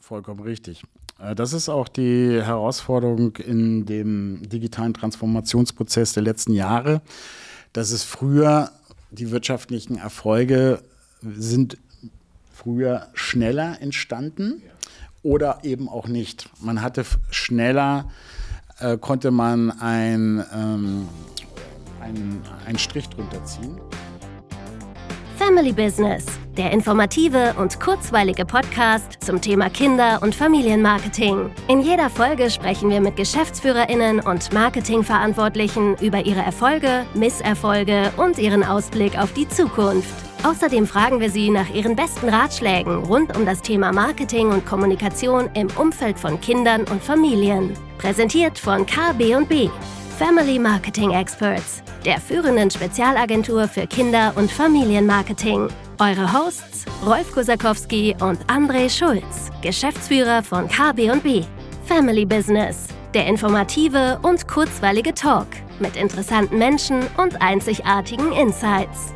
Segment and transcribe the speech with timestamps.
[0.00, 0.82] Vollkommen richtig.
[1.20, 7.02] Äh, das ist auch die Herausforderung in dem digitalen Transformationsprozess der letzten Jahre,
[7.72, 8.70] dass es früher
[9.10, 10.82] die wirtschaftlichen Erfolge
[11.22, 11.76] sind
[12.52, 14.62] früher schneller entstanden
[15.22, 16.48] oder eben auch nicht.
[16.60, 18.10] Man hatte schneller,
[18.78, 21.08] äh, konnte man ein, ähm,
[22.00, 23.78] einen Strich drunter ziehen.
[25.50, 26.26] Family Business,
[26.56, 31.50] der informative und kurzweilige Podcast zum Thema Kinder- und Familienmarketing.
[31.66, 38.62] In jeder Folge sprechen wir mit Geschäftsführerinnen und Marketingverantwortlichen über ihre Erfolge, Misserfolge und ihren
[38.62, 40.14] Ausblick auf die Zukunft.
[40.44, 45.50] Außerdem fragen wir sie nach ihren besten Ratschlägen rund um das Thema Marketing und Kommunikation
[45.54, 47.72] im Umfeld von Kindern und Familien.
[47.98, 49.68] Präsentiert von KB&B,
[50.20, 55.68] Family Marketing Experts der führenden Spezialagentur für Kinder- und Familienmarketing.
[55.98, 61.44] Eure Hosts Rolf Kosakowski und André Schulz, Geschäftsführer von KB&B.
[61.86, 65.46] Family Business, der informative und kurzweilige Talk
[65.78, 69.14] mit interessanten Menschen und einzigartigen Insights.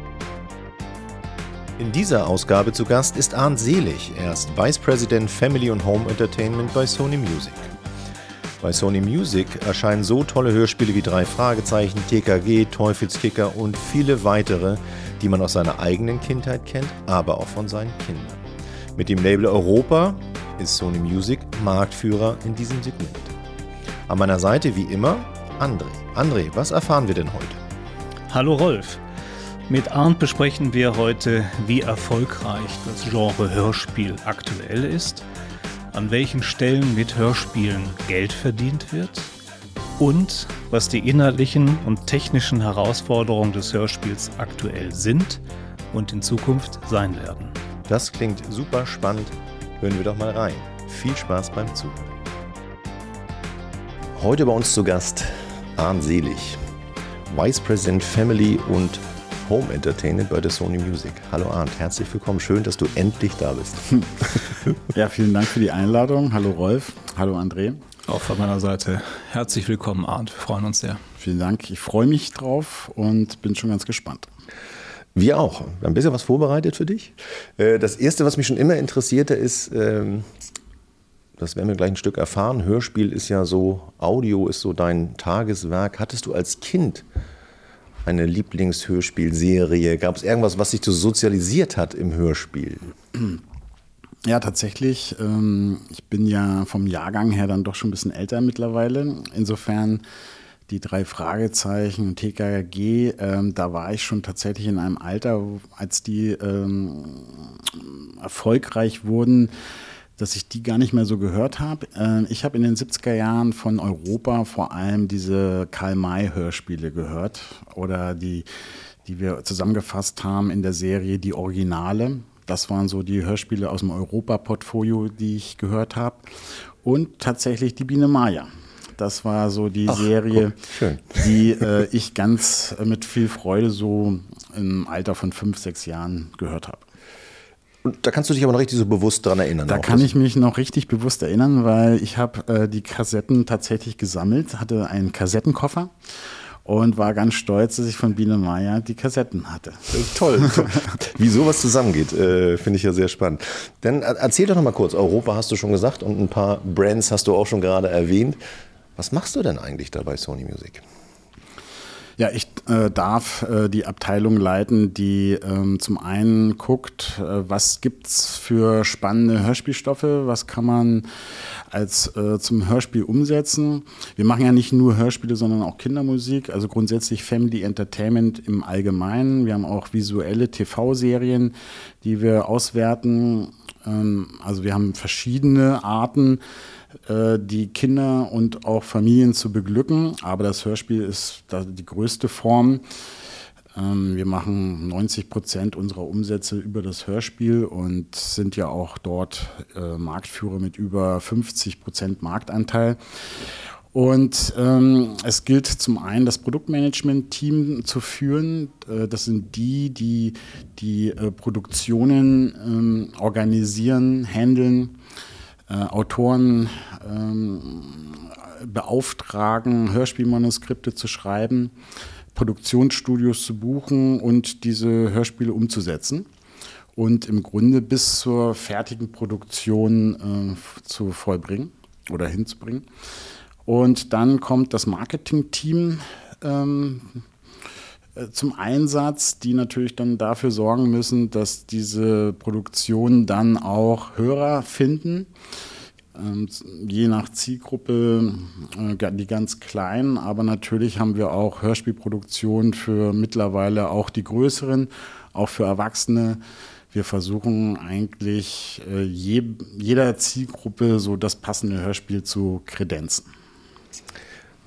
[1.78, 4.10] In dieser Ausgabe zu Gast ist Arndt Selig.
[4.16, 7.52] Er ist Vice President Family und Home Entertainment bei Sony Music.
[8.64, 14.78] Bei Sony Music erscheinen so tolle Hörspiele wie Drei Fragezeichen, TKG, Teufelskicker und viele weitere,
[15.20, 18.38] die man aus seiner eigenen Kindheit kennt, aber auch von seinen Kindern.
[18.96, 20.14] Mit dem Label Europa
[20.58, 23.10] ist Sony Music Marktführer in diesem Segment.
[24.08, 25.18] An meiner Seite wie immer
[25.60, 25.84] André.
[26.14, 27.56] André, was erfahren wir denn heute?
[28.32, 28.98] Hallo Rolf.
[29.68, 35.22] Mit Arndt besprechen wir heute, wie erfolgreich das Genre Hörspiel aktuell ist
[35.94, 39.22] an welchen Stellen mit Hörspielen Geld verdient wird
[40.00, 45.40] und was die inhaltlichen und technischen Herausforderungen des Hörspiels aktuell sind
[45.92, 47.48] und in Zukunft sein werden.
[47.88, 49.28] Das klingt super spannend.
[49.80, 50.54] Hören wir doch mal rein.
[50.88, 52.14] Viel Spaß beim Zuhören.
[54.20, 55.24] Heute bei uns zu Gast
[55.76, 56.58] Arndt Selig,
[57.36, 58.98] Vice President Family und
[59.50, 61.12] Home Entertainment bei der Sony Music.
[61.30, 62.40] Hallo Arndt, herzlich willkommen.
[62.40, 63.76] Schön, dass du endlich da bist.
[64.94, 66.32] ja, vielen Dank für die Einladung.
[66.32, 66.92] Hallo Rolf.
[67.18, 67.74] Hallo André.
[68.06, 70.34] Auch von meiner Seite herzlich willkommen, Arndt.
[70.34, 70.98] Wir freuen uns sehr.
[71.18, 71.70] Vielen Dank.
[71.70, 74.28] Ich freue mich drauf und bin schon ganz gespannt.
[75.14, 75.60] Wir auch.
[75.60, 77.12] Wir haben ein bisschen was vorbereitet für dich.
[77.58, 80.24] Äh, das Erste, was mich schon immer interessierte, ist, ähm,
[81.36, 85.18] das werden wir gleich ein Stück erfahren, Hörspiel ist ja so, Audio ist so dein
[85.18, 86.00] Tageswerk.
[86.00, 87.04] Hattest du als Kind
[88.06, 89.98] eine Lieblingshörspielserie?
[89.98, 92.78] Gab es irgendwas, was dich so sozialisiert hat im Hörspiel?
[94.26, 95.16] Ja, tatsächlich.
[95.20, 99.22] Ähm, ich bin ja vom Jahrgang her dann doch schon ein bisschen älter mittlerweile.
[99.34, 100.00] Insofern
[100.70, 105.42] die drei Fragezeichen und TKG, ähm, da war ich schon tatsächlich in einem Alter,
[105.76, 107.04] als die ähm,
[108.22, 109.50] erfolgreich wurden,
[110.16, 111.86] dass ich die gar nicht mehr so gehört habe.
[111.96, 117.42] Äh, ich habe in den 70er Jahren von Europa vor allem diese Karl-May-Hörspiele gehört
[117.74, 118.44] oder die,
[119.06, 122.20] die wir zusammengefasst haben in der Serie Die Originale.
[122.46, 126.16] Das waren so die Hörspiele aus dem Europa-Portfolio, die ich gehört habe.
[126.82, 128.46] Und tatsächlich die Biene Maya.
[128.96, 130.52] Das war so die Ach, Serie,
[131.26, 134.20] die äh, ich ganz äh, mit viel Freude so
[134.54, 136.78] im Alter von fünf, sechs Jahren gehört habe.
[137.86, 139.68] Und da kannst du dich aber noch richtig so bewusst dran erinnern.
[139.68, 143.98] Da kann ich mich noch richtig bewusst erinnern, weil ich habe äh, die Kassetten tatsächlich
[143.98, 145.90] gesammelt, hatte einen Kassettenkoffer
[146.62, 149.74] und war ganz stolz, dass ich von Biene Meier die Kassetten hatte.
[150.16, 150.66] Toll, toll.
[151.18, 153.42] Wie sowas zusammengeht, äh, finde ich ja sehr spannend.
[153.82, 157.10] Dann erzähl doch noch mal kurz, Europa hast du schon gesagt und ein paar Brands
[157.10, 158.38] hast du auch schon gerade erwähnt.
[158.96, 160.80] Was machst du denn eigentlich da bei Sony Music?
[162.16, 167.80] Ja, ich äh, darf äh, die Abteilung leiten, die ähm, zum einen guckt, äh, was
[167.80, 171.02] gibt's für spannende Hörspielstoffe, was kann man
[171.70, 173.82] als äh, zum Hörspiel umsetzen.
[174.14, 179.44] Wir machen ja nicht nur Hörspiele, sondern auch Kindermusik, also grundsätzlich Family Entertainment im Allgemeinen.
[179.44, 181.54] Wir haben auch visuelle TV-Serien,
[182.04, 183.48] die wir auswerten.
[183.84, 186.38] Ähm, also wir haben verschiedene Arten
[187.08, 190.16] die Kinder und auch Familien zu beglücken.
[190.22, 192.80] Aber das Hörspiel ist die größte Form.
[193.76, 199.48] Ähm, wir machen 90 Prozent unserer Umsätze über das Hörspiel und sind ja auch dort
[199.74, 202.96] äh, Marktführer mit über 50 Prozent Marktanteil.
[203.92, 208.70] Und ähm, es gilt zum einen, das Produktmanagement-Team zu führen.
[208.88, 210.32] Äh, das sind die, die
[210.80, 214.98] die äh, Produktionen ähm, organisieren, handeln
[215.68, 216.68] äh, Autoren
[217.08, 217.82] ähm,
[218.66, 221.70] beauftragen, Hörspielmanuskripte zu schreiben,
[222.34, 226.26] Produktionsstudios zu buchen und diese Hörspiele umzusetzen.
[226.96, 231.72] und im Grunde bis zur fertigen Produktion äh, zu vollbringen
[232.10, 232.84] oder hinzubringen.
[233.64, 235.98] Und dann kommt das Marketing-Team
[236.42, 237.33] ähm, äh,
[238.30, 245.26] zum Einsatz, die natürlich dann dafür sorgen müssen, dass diese Produktionen dann auch Hörer finden.
[246.16, 246.48] Ähm,
[246.86, 248.34] je nach Zielgruppe
[248.78, 254.88] äh, die ganz kleinen, aber natürlich haben wir auch Hörspielproduktionen für mittlerweile auch die größeren,
[255.32, 256.38] auch für Erwachsene.
[256.92, 263.24] Wir versuchen eigentlich äh, jeder Zielgruppe so das passende Hörspiel zu kredenzen.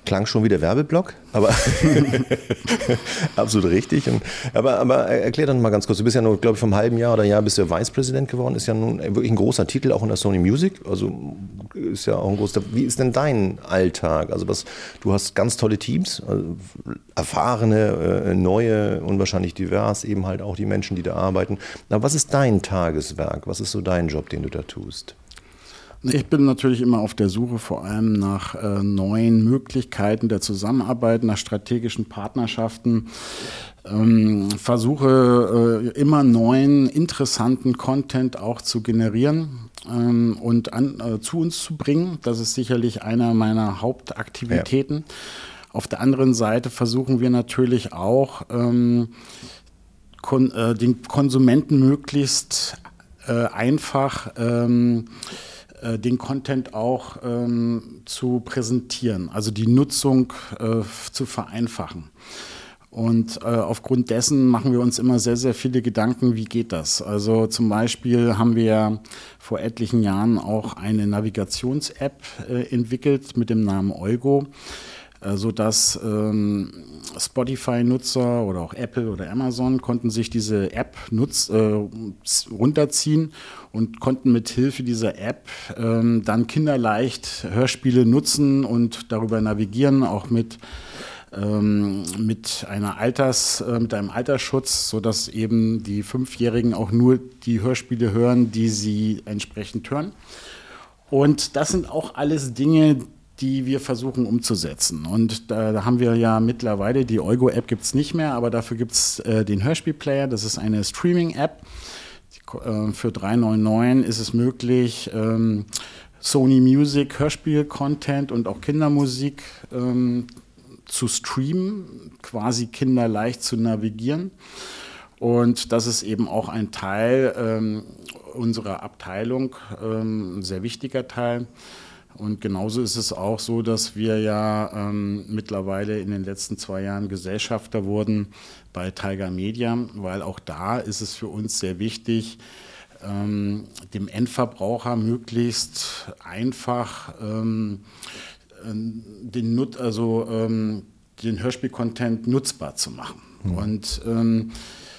[0.08, 1.50] Klang schon wie der Werbeblock, aber
[3.36, 4.08] absolut richtig.
[4.08, 4.22] Und,
[4.54, 6.96] aber, aber erklär dann mal ganz kurz, du bist ja nur, glaube ich, vom halben
[6.96, 9.92] Jahr oder Jahr bist du Vice President geworden, ist ja nun wirklich ein großer Titel
[9.92, 11.36] auch in der Sony Music, also
[11.74, 14.32] ist ja auch ein großer, wie ist denn dein Alltag?
[14.32, 14.64] Also was,
[15.02, 16.56] du hast ganz tolle Teams, also
[17.14, 21.58] erfahrene, äh, neue, unwahrscheinlich divers, eben halt auch die Menschen, die da arbeiten.
[21.90, 23.46] Aber was ist dein Tageswerk?
[23.46, 25.16] Was ist so dein Job, den du da tust?
[26.02, 31.24] Ich bin natürlich immer auf der Suche vor allem nach äh, neuen Möglichkeiten der Zusammenarbeit,
[31.24, 33.08] nach strategischen Partnerschaften.
[33.84, 41.40] Ähm, versuche äh, immer neuen, interessanten Content auch zu generieren ähm, und an, äh, zu
[41.40, 42.18] uns zu bringen.
[42.22, 44.98] Das ist sicherlich einer meiner Hauptaktivitäten.
[44.98, 45.14] Ja.
[45.72, 49.08] Auf der anderen Seite versuchen wir natürlich auch, ähm,
[50.22, 52.76] kon äh, den Konsumenten möglichst
[53.26, 55.57] äh, einfach ähm, äh,
[55.98, 60.82] den Content auch ähm, zu präsentieren, also die Nutzung äh,
[61.12, 62.10] zu vereinfachen.
[62.90, 67.02] Und äh, aufgrund dessen machen wir uns immer sehr, sehr viele Gedanken, wie geht das?
[67.02, 69.00] Also zum Beispiel haben wir
[69.38, 74.46] vor etlichen Jahren auch eine Navigations-App äh, entwickelt mit dem Namen Eugo.
[75.20, 76.70] Äh, sodass ähm,
[77.18, 81.88] Spotify-Nutzer oder auch Apple oder Amazon konnten sich diese App nutz, äh,
[82.52, 83.32] runterziehen
[83.72, 90.30] und konnten mit Hilfe dieser App ähm, dann kinderleicht Hörspiele nutzen und darüber navigieren, auch
[90.30, 90.58] mit
[91.32, 97.60] ähm, mit einer Alters, äh, mit einem Altersschutz, sodass eben die Fünfjährigen auch nur die
[97.60, 100.12] Hörspiele hören, die sie entsprechend hören.
[101.10, 102.98] Und das sind auch alles Dinge,
[103.40, 105.06] die wir versuchen umzusetzen.
[105.06, 108.76] Und da, da haben wir ja mittlerweile, die Eugo-App gibt es nicht mehr, aber dafür
[108.76, 110.26] gibt es äh, den Hörspielplayer.
[110.26, 111.62] Das ist eine Streaming-App.
[112.54, 115.66] Äh, für 3,99 ist es möglich, ähm,
[116.20, 119.42] Sony Music Hörspiel-Content und auch Kindermusik
[119.72, 120.26] ähm,
[120.84, 124.32] zu streamen, quasi kinderleicht zu navigieren.
[125.20, 127.84] Und das ist eben auch ein Teil ähm,
[128.34, 131.46] unserer Abteilung, ähm, ein sehr wichtiger Teil.
[132.18, 136.82] Und genauso ist es auch so, dass wir ja ähm, mittlerweile in den letzten zwei
[136.82, 138.28] Jahren Gesellschafter wurden
[138.72, 142.38] bei Tiger Media, weil auch da ist es für uns sehr wichtig,
[143.04, 147.80] ähm, dem Endverbraucher möglichst einfach ähm,
[148.64, 150.86] äh, den, Nut also, ähm,
[151.22, 153.20] den Hörspiel-Content nutzbar zu machen.
[153.44, 153.54] Mhm.
[153.54, 154.50] Und ähm,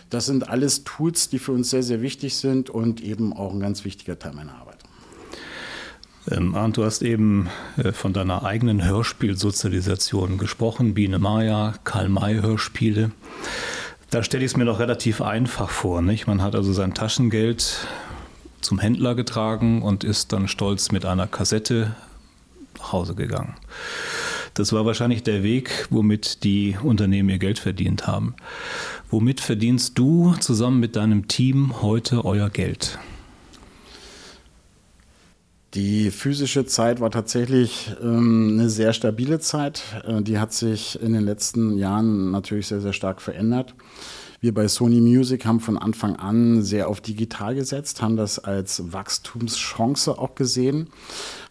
[0.09, 3.59] das sind alles Tools, die für uns sehr, sehr wichtig sind und eben auch ein
[3.59, 4.79] ganz wichtiger Teil meiner Arbeit.
[6.29, 13.11] Ähm, Arndt, du hast eben äh, von deiner eigenen Hörspielsozialisation gesprochen, Biene Maya, Karl-May-Hörspiele.
[14.09, 16.01] Da stelle ich es mir doch relativ einfach vor.
[16.01, 16.27] Nicht?
[16.27, 17.87] Man hat also sein Taschengeld
[18.61, 21.95] zum Händler getragen und ist dann stolz mit einer Kassette
[22.77, 23.55] nach Hause gegangen.
[24.55, 28.35] Das war wahrscheinlich der Weg, womit die Unternehmen ihr Geld verdient haben.
[29.09, 32.99] Womit verdienst du zusammen mit deinem Team heute euer Geld?
[35.75, 39.83] Die physische Zeit war tatsächlich ähm, eine sehr stabile Zeit.
[40.03, 43.75] Äh, die hat sich in den letzten Jahren natürlich sehr, sehr stark verändert.
[44.41, 48.93] Wir bei Sony Music haben von Anfang an sehr auf digital gesetzt, haben das als
[48.93, 50.87] Wachstumschance auch gesehen,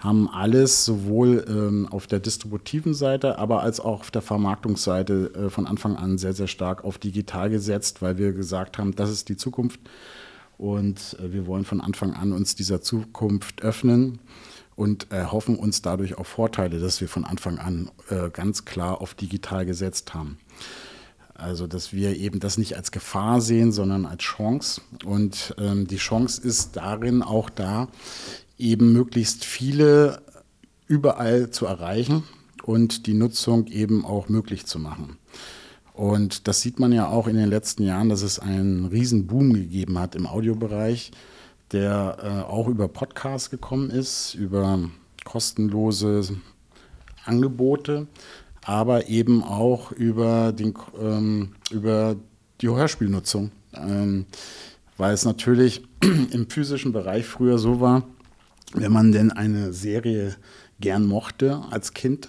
[0.01, 5.51] haben alles sowohl ähm, auf der distributiven Seite, aber als auch auf der Vermarktungsseite äh,
[5.51, 9.29] von Anfang an sehr, sehr stark auf digital gesetzt, weil wir gesagt haben, das ist
[9.29, 9.81] die Zukunft.
[10.59, 14.19] Und äh, wir wollen von Anfang an uns dieser Zukunft öffnen
[14.75, 19.15] und erhoffen uns dadurch auch Vorteile, dass wir von Anfang an äh, ganz klar auf
[19.15, 20.38] digital gesetzt haben.
[21.35, 24.81] Also, dass wir eben das nicht als Gefahr sehen, sondern als Chance.
[25.05, 27.88] Und ähm, die Chance ist darin auch da,
[28.59, 30.21] eben möglichst viele
[30.88, 32.25] überall zu erreichen
[32.65, 35.17] und die Nutzung eben auch möglich zu machen.
[35.99, 39.52] Und das sieht man ja auch in den letzten Jahren, dass es einen riesen Boom
[39.52, 41.11] gegeben hat im Audiobereich,
[41.73, 44.78] der äh, auch über Podcasts gekommen ist, über
[45.25, 46.37] kostenlose
[47.25, 48.07] Angebote,
[48.62, 52.14] aber eben auch über, den, ähm, über
[52.61, 53.50] die Hörspielnutzung.
[53.75, 54.26] Ähm,
[54.99, 55.83] weil es natürlich
[56.31, 58.05] im physischen Bereich früher so war,
[58.73, 60.37] wenn man denn eine Serie
[60.78, 62.28] gern mochte als Kind,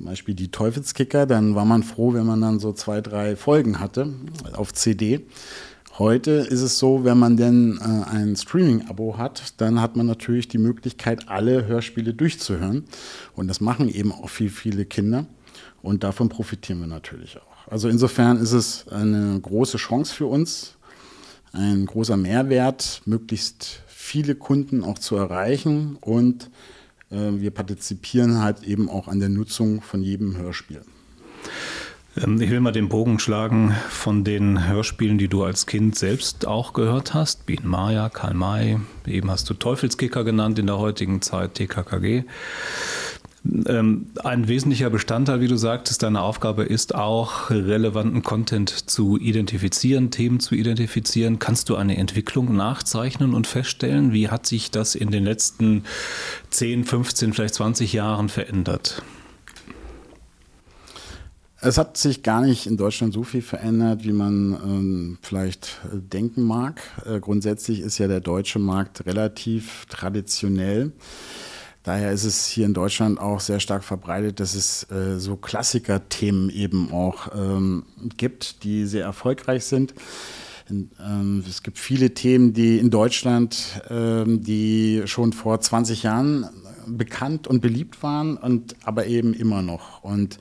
[0.00, 3.80] zum Beispiel die Teufelskicker, dann war man froh, wenn man dann so zwei, drei Folgen
[3.80, 4.08] hatte
[4.54, 5.26] auf CD.
[5.98, 10.48] Heute ist es so, wenn man denn äh, ein Streaming-Abo hat, dann hat man natürlich
[10.48, 12.84] die Möglichkeit, alle Hörspiele durchzuhören.
[13.36, 15.26] Und das machen eben auch viel, viele Kinder.
[15.82, 17.70] Und davon profitieren wir natürlich auch.
[17.70, 20.78] Also insofern ist es eine große Chance für uns,
[21.52, 26.48] ein großer Mehrwert, möglichst viele Kunden auch zu erreichen und
[27.10, 30.82] wir partizipieren halt eben auch an der Nutzung von jedem Hörspiel.
[32.16, 36.46] Ähm, ich will mal den Bogen schlagen von den Hörspielen, die du als Kind selbst
[36.46, 37.46] auch gehört hast.
[37.46, 42.24] Bien Maya, Karl May, eben hast du Teufelskicker genannt in der heutigen Zeit, TKKG.
[43.44, 50.10] Ähm, ein wesentlicher Bestandteil, wie du sagtest, deiner Aufgabe ist auch, relevanten Content zu identifizieren,
[50.10, 51.38] Themen zu identifizieren.
[51.38, 54.12] Kannst du eine Entwicklung nachzeichnen und feststellen?
[54.12, 55.84] Wie hat sich das in den letzten
[56.50, 59.02] 10, 15, vielleicht 20 Jahren verändert?
[61.62, 65.98] Es hat sich gar nicht in Deutschland so viel verändert, wie man ähm, vielleicht äh,
[65.98, 66.80] denken mag.
[67.04, 70.92] Äh, grundsätzlich ist ja der deutsche Markt relativ traditionell.
[71.82, 76.50] Daher ist es hier in Deutschland auch sehr stark verbreitet, dass es äh, so Klassiker-Themen
[76.50, 77.84] eben auch ähm,
[78.18, 79.94] gibt, die sehr erfolgreich sind.
[80.68, 86.50] In, ähm, es gibt viele Themen, die in Deutschland, ähm, die schon vor 20 Jahren
[86.86, 90.04] bekannt und beliebt waren, und aber eben immer noch.
[90.04, 90.38] Und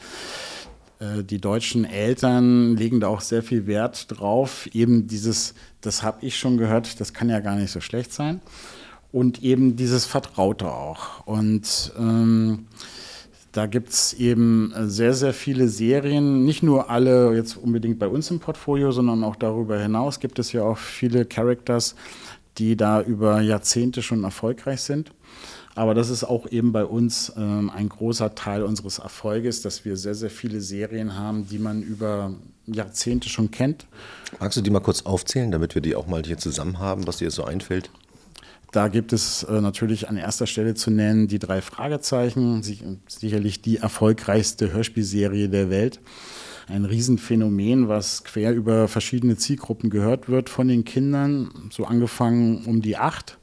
[0.99, 6.25] äh, die deutschen Eltern legen da auch sehr viel Wert drauf, eben dieses, das habe
[6.25, 8.41] ich schon gehört, das kann ja gar nicht so schlecht sein
[9.11, 11.25] und eben dieses Vertraute auch.
[11.25, 12.67] Und ähm,
[13.51, 18.29] da gibt es eben sehr, sehr viele Serien, nicht nur alle jetzt unbedingt bei uns
[18.29, 21.95] im Portfolio, sondern auch darüber hinaus gibt es ja auch viele Characters,
[22.57, 25.11] die da über Jahrzehnte schon erfolgreich sind.
[25.75, 29.95] Aber das ist auch eben bei uns ähm, ein großer Teil unseres Erfolges, dass wir
[29.97, 32.33] sehr, sehr viele Serien haben, die man über
[32.67, 33.87] Jahrzehnte schon kennt.
[34.39, 37.17] Magst du die mal kurz aufzählen, damit wir die auch mal hier zusammen haben, was
[37.17, 37.89] dir so einfällt?
[38.71, 42.61] Da gibt es äh, natürlich an erster Stelle zu nennen die drei Fragezeichen,
[43.07, 45.99] sicherlich die erfolgreichste Hörspielserie der Welt.
[46.67, 52.83] Ein Riesenphänomen, was quer über verschiedene Zielgruppen gehört wird von den Kindern, so angefangen um
[52.83, 53.39] die acht,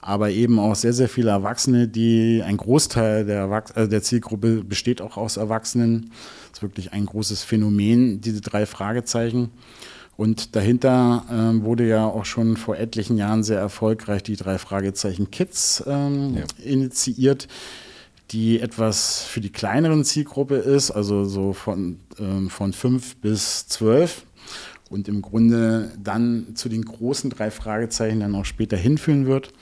[0.00, 5.00] aber eben auch sehr, sehr viele Erwachsene, die ein Großteil der, äh, der Zielgruppe besteht
[5.00, 6.10] auch aus Erwachsenen.
[6.50, 9.50] Das ist wirklich ein großes Phänomen, diese drei Fragezeichen.
[10.16, 15.30] Und dahinter ähm, wurde ja auch schon vor etlichen Jahren sehr erfolgreich die drei Fragezeichen
[15.30, 16.44] Kids ähm, ja.
[16.64, 17.48] initiiert,
[18.30, 24.24] die etwas für die kleineren Zielgruppe ist, also so von, ähm, von fünf bis zwölf
[24.90, 29.52] und im Grunde dann zu den großen drei Fragezeichen dann auch später hinführen wird.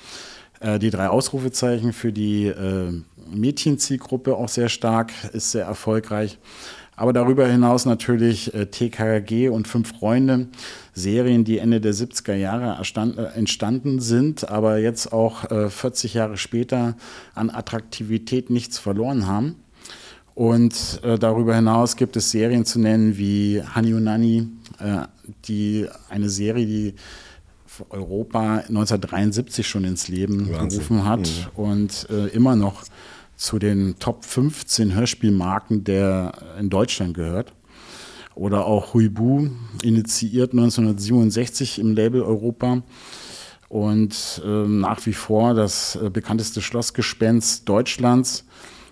[0.58, 2.92] Äh, die drei Ausrufezeichen für die äh,
[3.32, 6.38] Mädchenzielgruppe auch sehr stark, ist sehr erfolgreich.
[7.00, 10.48] Aber darüber hinaus natürlich äh, TKG und Fünf Freunde,
[10.92, 16.36] Serien, die Ende der 70er Jahre äh, entstanden sind, aber jetzt auch äh, 40 Jahre
[16.36, 16.98] später
[17.34, 19.56] an Attraktivität nichts verloren haben.
[20.34, 25.06] Und äh, darüber hinaus gibt es Serien zu nennen wie Hani Unani, äh,
[25.46, 26.94] die eine Serie, die
[27.88, 30.68] Europa 1973 schon ins Leben Wahnsinn.
[30.68, 31.64] gerufen hat mhm.
[31.64, 32.84] und äh, immer noch
[33.40, 37.54] zu den Top 15 Hörspielmarken der in Deutschland gehört.
[38.34, 39.48] Oder auch Huibu,
[39.82, 42.82] initiiert 1967 im Label Europa
[43.70, 48.44] und äh, nach wie vor das äh, bekannteste Schlossgespenst Deutschlands.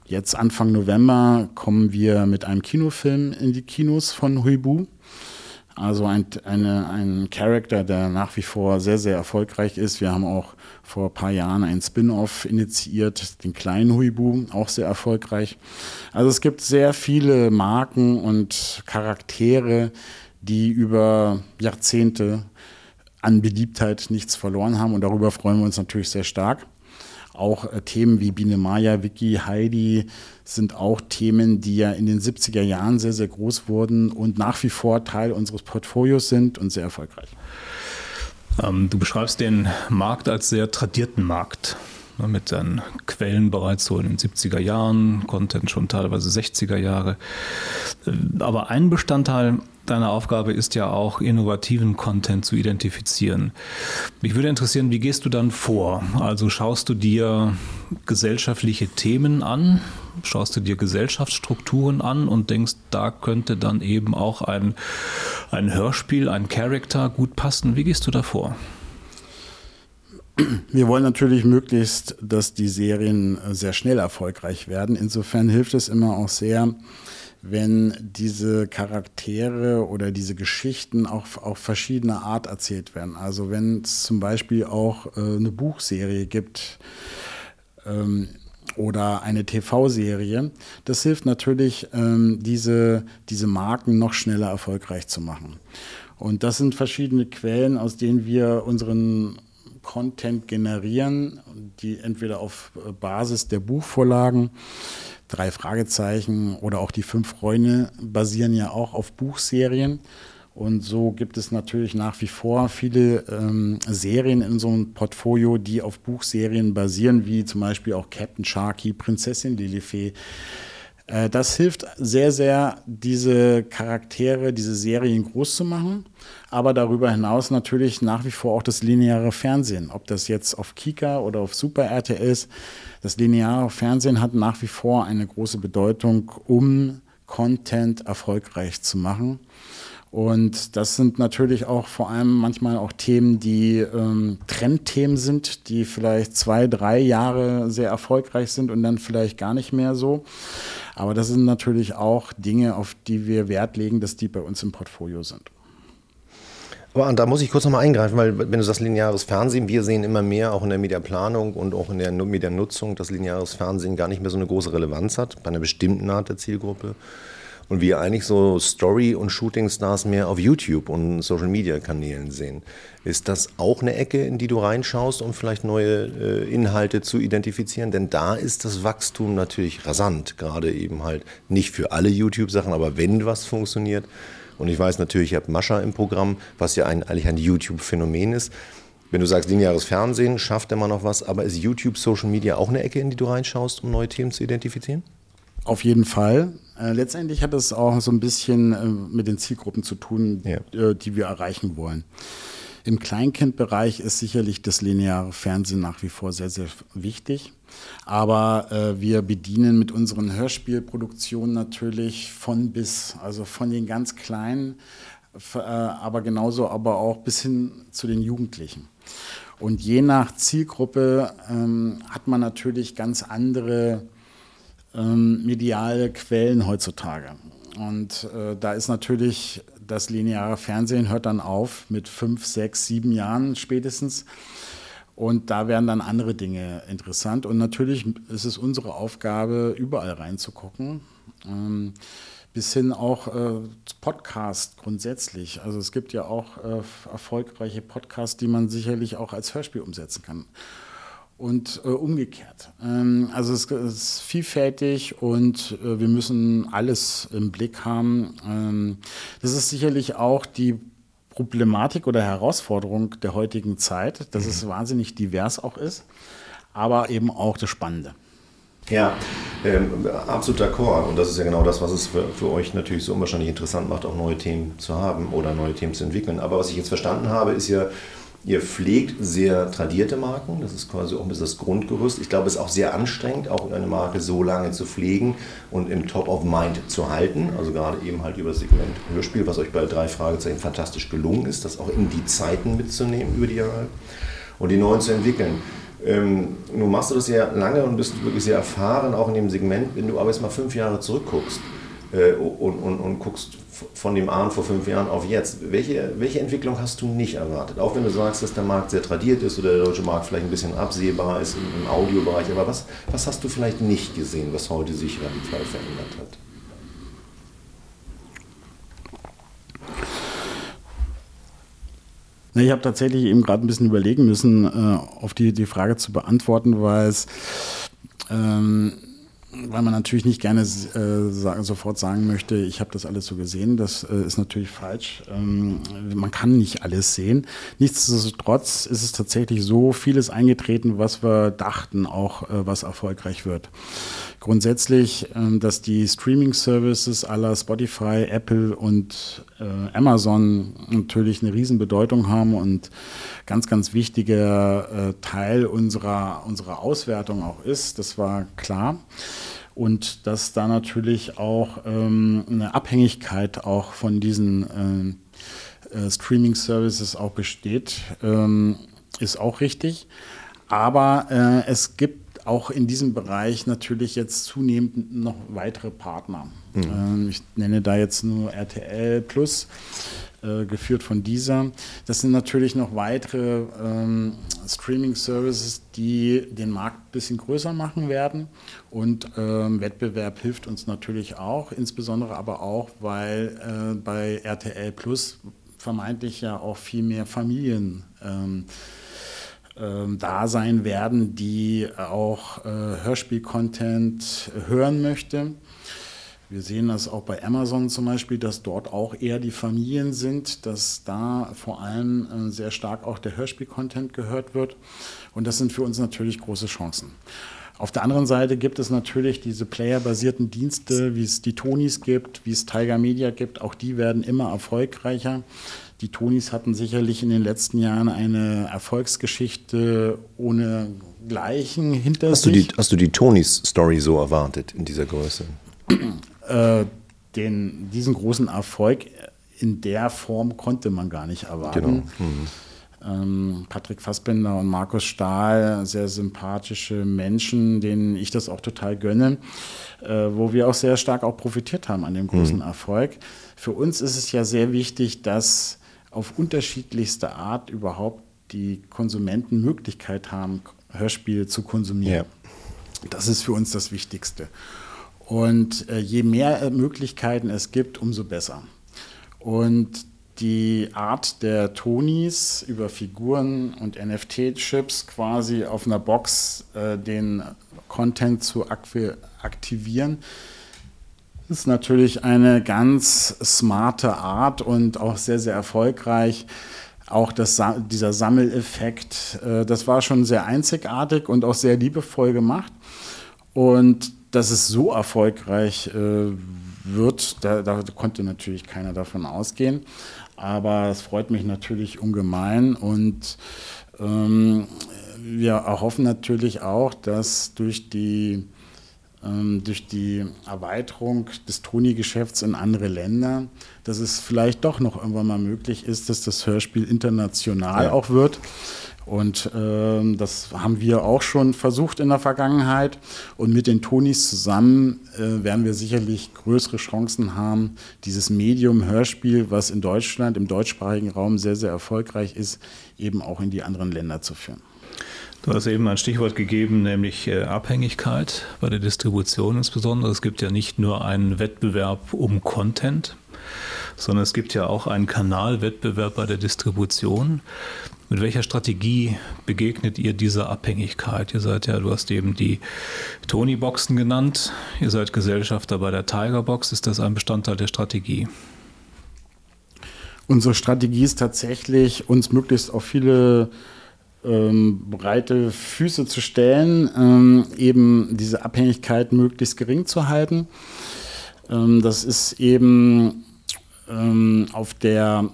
[0.07, 4.87] Jetzt Anfang November kommen wir mit einem Kinofilm in die Kinos von Huibu.
[5.77, 10.01] Also ein, eine, ein Charakter, der nach wie vor sehr, sehr erfolgreich ist.
[10.01, 10.55] Wir haben auch
[10.89, 15.59] vor ein paar Jahren ein Spin-off initiiert, den kleinen Huibu, auch sehr erfolgreich.
[16.13, 19.93] Also es gibt sehr viele Marken und Charaktere,
[20.41, 22.47] die über Jahrzehnte
[23.21, 26.67] an Beliebtheit nichts verloren haben und darüber freuen wir uns natürlich sehr stark.
[27.35, 30.07] Auch äh, Themen wie Biene Maya, Vicky, Heidi
[30.43, 34.63] sind auch Themen, die ja in den 70er Jahren sehr, sehr groß wurden und nach
[34.63, 37.29] wie vor Teil unseres Portfolios sind und sehr erfolgreich.
[38.63, 41.77] Ähm, du beschreibst den Markt als sehr tradierten Markt
[42.19, 47.17] ne, mit seinen Quellen bereits so in den 70er Jahren, Content schon teilweise 60er Jahre.
[48.07, 49.59] Äh, aber ein Bestandteil
[49.91, 53.53] deine Aufgabe ist ja auch, innovativen Content zu identifizieren.
[54.23, 56.03] Mich würde interessieren, wie gehst du dann vor?
[56.19, 57.55] Also schaust du dir
[58.07, 59.81] gesellschaftliche Themen an,
[60.23, 64.75] schaust du dir Gesellschaftsstrukturen an und denkst, da könnte dann eben auch ein,
[65.51, 67.77] ein Hörspiel, ein Charakter gut passen.
[67.77, 68.57] Wie gehst du da vor?
[70.71, 74.97] wir wollen natürlich möglichst, dass die Serien sehr schnell erfolgreich werden.
[74.97, 76.75] Insofern hilft es immer auch sehr,
[77.43, 83.17] wenn diese Charaktere oder diese Geschichten auch auf verschiedene Art erzählt werden.
[83.17, 86.79] Also wenn es zum Beispiel auch äh, eine Buchserie gibt
[87.87, 88.29] ähm,
[88.77, 90.51] oder eine TV-Serie,
[90.85, 95.57] das hilft natürlich, ähm, diese, diese Marken noch schneller erfolgreich zu machen.
[96.19, 99.39] Und das sind verschiedene Quellen, aus denen wir unseren
[99.89, 101.41] Content generieren,
[101.81, 104.51] die entweder auf Basis der Buchvorlagen
[105.29, 110.01] drei Fragezeichen oder auch die fünf Freunde basieren ja auch auf Buchserien.
[110.55, 115.57] Und so gibt es natürlich nach wie vor viele ähm, Serien in so einem Portfolio,
[115.57, 120.13] die auf Buchserien basieren, wie zum Beispiel auch Captain Sharky, Prinzessin Lilifee.
[121.09, 126.07] Äh, das hilft sehr, sehr, diese Charaktere, diese Serien groß zu machen.
[126.51, 129.91] Aber darüber hinaus natürlich nach wie vor auch das lineare Fernsehen.
[129.91, 132.49] Ob das jetzt auf Kika oder auf Super RTL ist.
[133.03, 139.41] Das lineare Fernsehen hat nach wie vor eine große Bedeutung, um Content erfolgreich zu machen.
[140.11, 145.85] Und das sind natürlich auch vor allem manchmal auch Themen, die ähm, Trendthemen sind, die
[145.85, 150.25] vielleicht zwei, drei Jahre sehr erfolgreich sind und dann vielleicht gar nicht mehr so.
[150.95, 154.63] Aber das sind natürlich auch Dinge, auf die wir Wert legen, dass die bei uns
[154.63, 155.43] im Portfolio sind.
[156.95, 160.05] Aber da muss ich kurz nochmal eingreifen, weil wenn du sagst lineares Fernsehen, wir sehen
[160.05, 164.09] immer mehr auch in der Mediaplanung und auch in der Medianutzung, dass lineares Fernsehen gar
[164.09, 166.95] nicht mehr so eine große Relevanz hat bei einer bestimmten Art der Zielgruppe.
[167.69, 172.63] Und wir eigentlich so Story- und Shooting-Stars mehr auf YouTube und Social-Media-Kanälen sehen.
[173.05, 177.19] Ist das auch eine Ecke, in die du reinschaust, um vielleicht neue äh, Inhalte zu
[177.19, 177.91] identifizieren?
[177.91, 182.97] Denn da ist das Wachstum natürlich rasant, gerade eben halt nicht für alle YouTube-Sachen, aber
[182.97, 184.05] wenn was funktioniert,
[184.59, 188.33] und ich weiß natürlich, ich habe Mascha im Programm, was ja ein, eigentlich ein YouTube-Phänomen
[188.33, 188.53] ist.
[189.11, 192.69] Wenn du sagst, lineares Fernsehen schafft immer noch was, aber ist YouTube, Social Media auch
[192.69, 195.03] eine Ecke, in die du reinschaust, um neue Themen zu identifizieren?
[195.65, 196.53] Auf jeden Fall.
[196.79, 200.59] Äh, letztendlich hat es auch so ein bisschen äh, mit den Zielgruppen zu tun, ja.
[200.73, 202.05] äh, die wir erreichen wollen.
[202.85, 207.53] Im Kleinkindbereich ist sicherlich das lineare Fernsehen nach wie vor sehr, sehr wichtig.
[208.07, 214.77] Aber äh, wir bedienen mit unseren Hörspielproduktionen natürlich von bis, also von den ganz Kleinen,
[215.55, 218.89] äh, aber genauso aber auch bis hin zu den Jugendlichen.
[219.61, 224.07] Und je nach Zielgruppe ähm, hat man natürlich ganz andere
[224.95, 227.37] ähm, mediale Quellen heutzutage.
[227.79, 233.11] Und äh, da ist natürlich das lineare Fernsehen hört dann auf mit fünf, sechs, sieben
[233.11, 234.25] Jahren spätestens.
[235.17, 237.47] Und da werden dann andere Dinge interessant.
[237.47, 241.01] Und natürlich ist es unsere Aufgabe, überall reinzugucken.
[241.47, 241.95] Ähm,
[242.53, 243.69] bis hin auch äh,
[244.01, 245.63] Podcast grundsätzlich.
[245.63, 250.23] Also es gibt ja auch äh, erfolgreiche Podcasts, die man sicherlich auch als Hörspiel umsetzen
[250.23, 250.45] kann.
[251.39, 252.73] Und äh, umgekehrt.
[252.83, 258.35] Ähm, also es, es, ist vielfältig und äh, wir müssen alles im Blick haben.
[258.45, 258.99] Ähm,
[259.41, 260.81] das ist sicherlich auch die
[261.31, 264.51] Problematik oder Herausforderung der heutigen Zeit, dass mhm.
[264.51, 266.05] es wahnsinnig divers auch ist,
[266.73, 268.17] aber eben auch das Spannende.
[268.91, 269.15] Ja,
[269.65, 271.09] ähm, absolut d'accord.
[271.09, 273.89] Und das ist ja genau das, was es für, für, euch natürlich so unwahrscheinlich interessant
[273.89, 276.41] macht, auch neue Themen zu haben oder neue Themen zu entwickeln.
[276.41, 277.87] Aber was ich jetzt verstanden habe, ist ja,
[278.45, 282.21] Ihr pflegt sehr tradierte Marken, das ist quasi auch ein bisschen das Grundgerüst.
[282.21, 285.35] Ich glaube, es ist auch sehr anstrengend, auch eine Marke so lange zu pflegen
[285.73, 287.51] und im Top of Mind zu halten.
[287.59, 291.47] Also gerade eben halt über das Segment Hörspiel, was euch bei drei Fragezeichen fantastisch gelungen
[291.47, 293.89] ist, das auch in die Zeiten mitzunehmen über die Jahre
[294.61, 295.61] und die neuen zu entwickeln.
[296.07, 299.51] Ähm, nun machst du das ja lange und bist wirklich sehr erfahren, auch in dem
[299.51, 299.97] Segment.
[299.97, 301.61] Wenn du aber jetzt mal fünf Jahre zurückguckst,
[302.13, 303.59] äh, und, und, und guckst
[303.95, 305.71] von dem Ahn vor fünf Jahren auf jetzt.
[305.71, 307.79] Welche, welche Entwicklung hast du nicht erwartet?
[307.79, 310.47] Auch wenn du sagst, dass der Markt sehr tradiert ist oder der deutsche Markt vielleicht
[310.47, 314.49] ein bisschen absehbar ist im, im Audiobereich, aber was, was hast du vielleicht nicht gesehen,
[314.53, 316.39] was heute sich radikal verändert hat?
[322.55, 326.13] Ich habe tatsächlich eben gerade ein bisschen überlegen müssen, äh, auf die, die Frage zu
[326.13, 327.27] beantworten, weil es
[328.31, 328.93] ähm,
[329.67, 333.77] weil man natürlich nicht gerne äh, sofort sagen möchte, ich habe das alles so gesehen.
[333.77, 335.23] Das äh, ist natürlich falsch.
[335.29, 335.81] Ähm,
[336.15, 337.47] man kann nicht alles sehen.
[337.79, 343.71] Nichtsdestotrotz ist es tatsächlich so vieles eingetreten, was wir dachten, auch äh, was erfolgreich wird.
[344.41, 352.55] Grundsätzlich, ähm, dass die Streaming-Services aller Spotify, Apple und äh, Amazon natürlich eine Riesenbedeutung haben
[352.55, 352.91] und
[353.47, 357.99] ganz, ganz wichtiger äh, Teil unserer, unserer Auswertung auch ist.
[357.99, 359.01] Das war klar.
[359.75, 365.19] Und dass da natürlich auch ähm, eine Abhängigkeit auch von diesen
[365.91, 368.03] äh, Streaming-Services auch besteht.
[368.23, 368.77] Ähm,
[369.19, 370.07] ist auch richtig.
[370.69, 376.49] Aber äh, es gibt auch in diesem Bereich natürlich jetzt zunehmend noch weitere Partner.
[376.75, 376.83] Mhm.
[376.83, 379.69] Ähm, ich nenne da jetzt nur RTL Plus,
[380.43, 381.71] äh, geführt von dieser.
[382.07, 384.35] Das sind natürlich noch weitere ähm,
[384.67, 388.49] Streaming-Services, die den Markt ein bisschen größer machen werden.
[388.91, 395.39] Und ähm, Wettbewerb hilft uns natürlich auch, insbesondere aber auch, weil äh, bei RTL Plus
[395.77, 398.65] vermeintlich ja auch viel mehr Familien ähm, ähm,
[400.19, 405.53] da sein werden, die auch äh, Hörspiel-Content hören möchte.
[406.51, 410.65] Wir sehen das auch bei Amazon zum Beispiel, dass dort auch eher die Familien sind,
[410.65, 414.77] dass da vor allem äh, sehr stark auch der Hörspiel-Content gehört wird.
[415.35, 417.13] Und das sind für uns natürlich große Chancen.
[417.77, 422.45] Auf der anderen Seite gibt es natürlich diese playerbasierten Dienste, wie es die Tonis gibt,
[422.45, 423.61] wie es Tiger Media gibt.
[423.61, 425.45] Auch die werden immer erfolgreicher.
[426.01, 430.93] Die Tonis hatten sicherlich in den letzten Jahren eine Erfolgsgeschichte ohne
[431.27, 432.53] Gleichen hinter hast sich.
[432.53, 435.45] Du die, hast du die Tonis-Story so erwartet in dieser Größe?
[436.49, 436.85] Äh,
[437.37, 439.07] den, diesen großen Erfolg
[439.59, 441.81] in der Form konnte man gar nicht erwarten.
[441.81, 442.03] Genau.
[442.19, 442.47] Mhm.
[443.05, 449.39] Ähm, Patrick Fassbender und Markus Stahl, sehr sympathische Menschen, denen ich das auch total gönne,
[450.03, 452.63] äh, wo wir auch sehr stark auch profitiert haben an dem großen mhm.
[452.63, 453.19] Erfolg.
[453.57, 455.79] Für uns ist es ja sehr wichtig, dass
[456.11, 462.25] auf unterschiedlichste Art überhaupt die Konsumenten Möglichkeit haben, Hörspiele zu konsumieren.
[462.25, 463.09] Ja.
[463.11, 464.49] Das ist für uns das Wichtigste.
[465.21, 468.63] Und äh, je mehr äh, Möglichkeiten es gibt, umso besser.
[469.39, 470.07] Und
[470.41, 477.43] die Art der Tonis über Figuren und NFT-Chips quasi auf einer Box äh, den
[477.89, 480.19] Content zu aktivieren,
[481.49, 486.47] ist natürlich eine ganz smarte Art und auch sehr, sehr erfolgreich.
[487.07, 492.73] Auch das, dieser Sammeleffekt, äh, das war schon sehr einzigartig und auch sehr liebevoll gemacht.
[493.55, 496.33] Und dass es so erfolgreich äh,
[496.85, 499.87] wird, da, da, konnte natürlich keiner davon ausgehen.
[500.37, 503.39] Aber es freut mich natürlich ungemein und
[503.99, 504.69] ähm,
[505.19, 508.47] wir erhoffen natürlich auch, dass durch die
[509.21, 513.49] durch die Erweiterung des Toni-Geschäfts in andere Länder,
[513.83, 517.93] dass es vielleicht doch noch irgendwann mal möglich ist, dass das Hörspiel international ja.
[517.93, 518.39] auch wird.
[519.09, 522.99] Und äh, das haben wir auch schon versucht in der Vergangenheit.
[523.39, 529.51] Und mit den Tonis zusammen äh, werden wir sicherlich größere Chancen haben, dieses Medium Hörspiel,
[529.51, 532.61] was in Deutschland, im deutschsprachigen Raum sehr, sehr erfolgreich ist,
[532.99, 534.61] eben auch in die anderen Länder zu führen.
[535.43, 540.11] Du hast eben ein Stichwort gegeben, nämlich äh, Abhängigkeit bei der Distribution insbesondere.
[540.11, 543.17] Es gibt ja nicht nur einen Wettbewerb um Content,
[543.97, 547.41] sondern es gibt ja auch einen Kanalwettbewerb bei der Distribution.
[548.09, 551.33] Mit welcher Strategie begegnet ihr dieser Abhängigkeit?
[551.35, 552.59] Ihr seid ja, du hast eben die
[553.29, 556.73] Tony-Boxen genannt, ihr seid Gesellschafter bei der Tiger-Box.
[556.73, 558.27] Ist das ein Bestandteil der Strategie?
[560.27, 563.51] Unsere Strategie ist tatsächlich, uns möglichst auf viele
[564.25, 570.49] ähm, breite Füße zu stellen, ähm, eben diese Abhängigkeit möglichst gering zu halten.
[571.49, 573.25] Ähm, das ist eben
[573.89, 575.31] ähm, auf der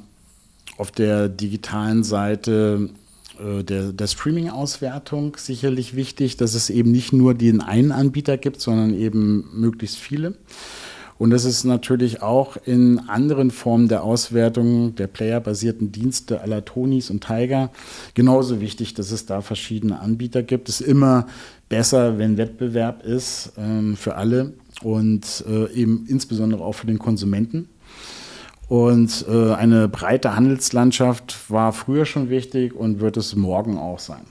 [0.76, 2.90] auf der digitalen Seite
[3.38, 8.60] äh, der, der Streaming-Auswertung sicherlich wichtig, dass es eben nicht nur den einen Anbieter gibt,
[8.60, 10.34] sondern eben möglichst viele.
[11.18, 17.08] Und das ist natürlich auch in anderen Formen der Auswertung der playerbasierten Dienste aller Tonis
[17.08, 17.70] und Tiger
[18.14, 20.68] genauso wichtig, dass es da verschiedene Anbieter gibt.
[20.68, 21.26] Es ist immer
[21.68, 27.68] besser, wenn Wettbewerb ist ähm, für alle und äh, eben insbesondere auch für den Konsumenten.
[28.68, 34.22] Und äh, eine breite Handelslandschaft war früher schon wichtig und wird es morgen auch sein.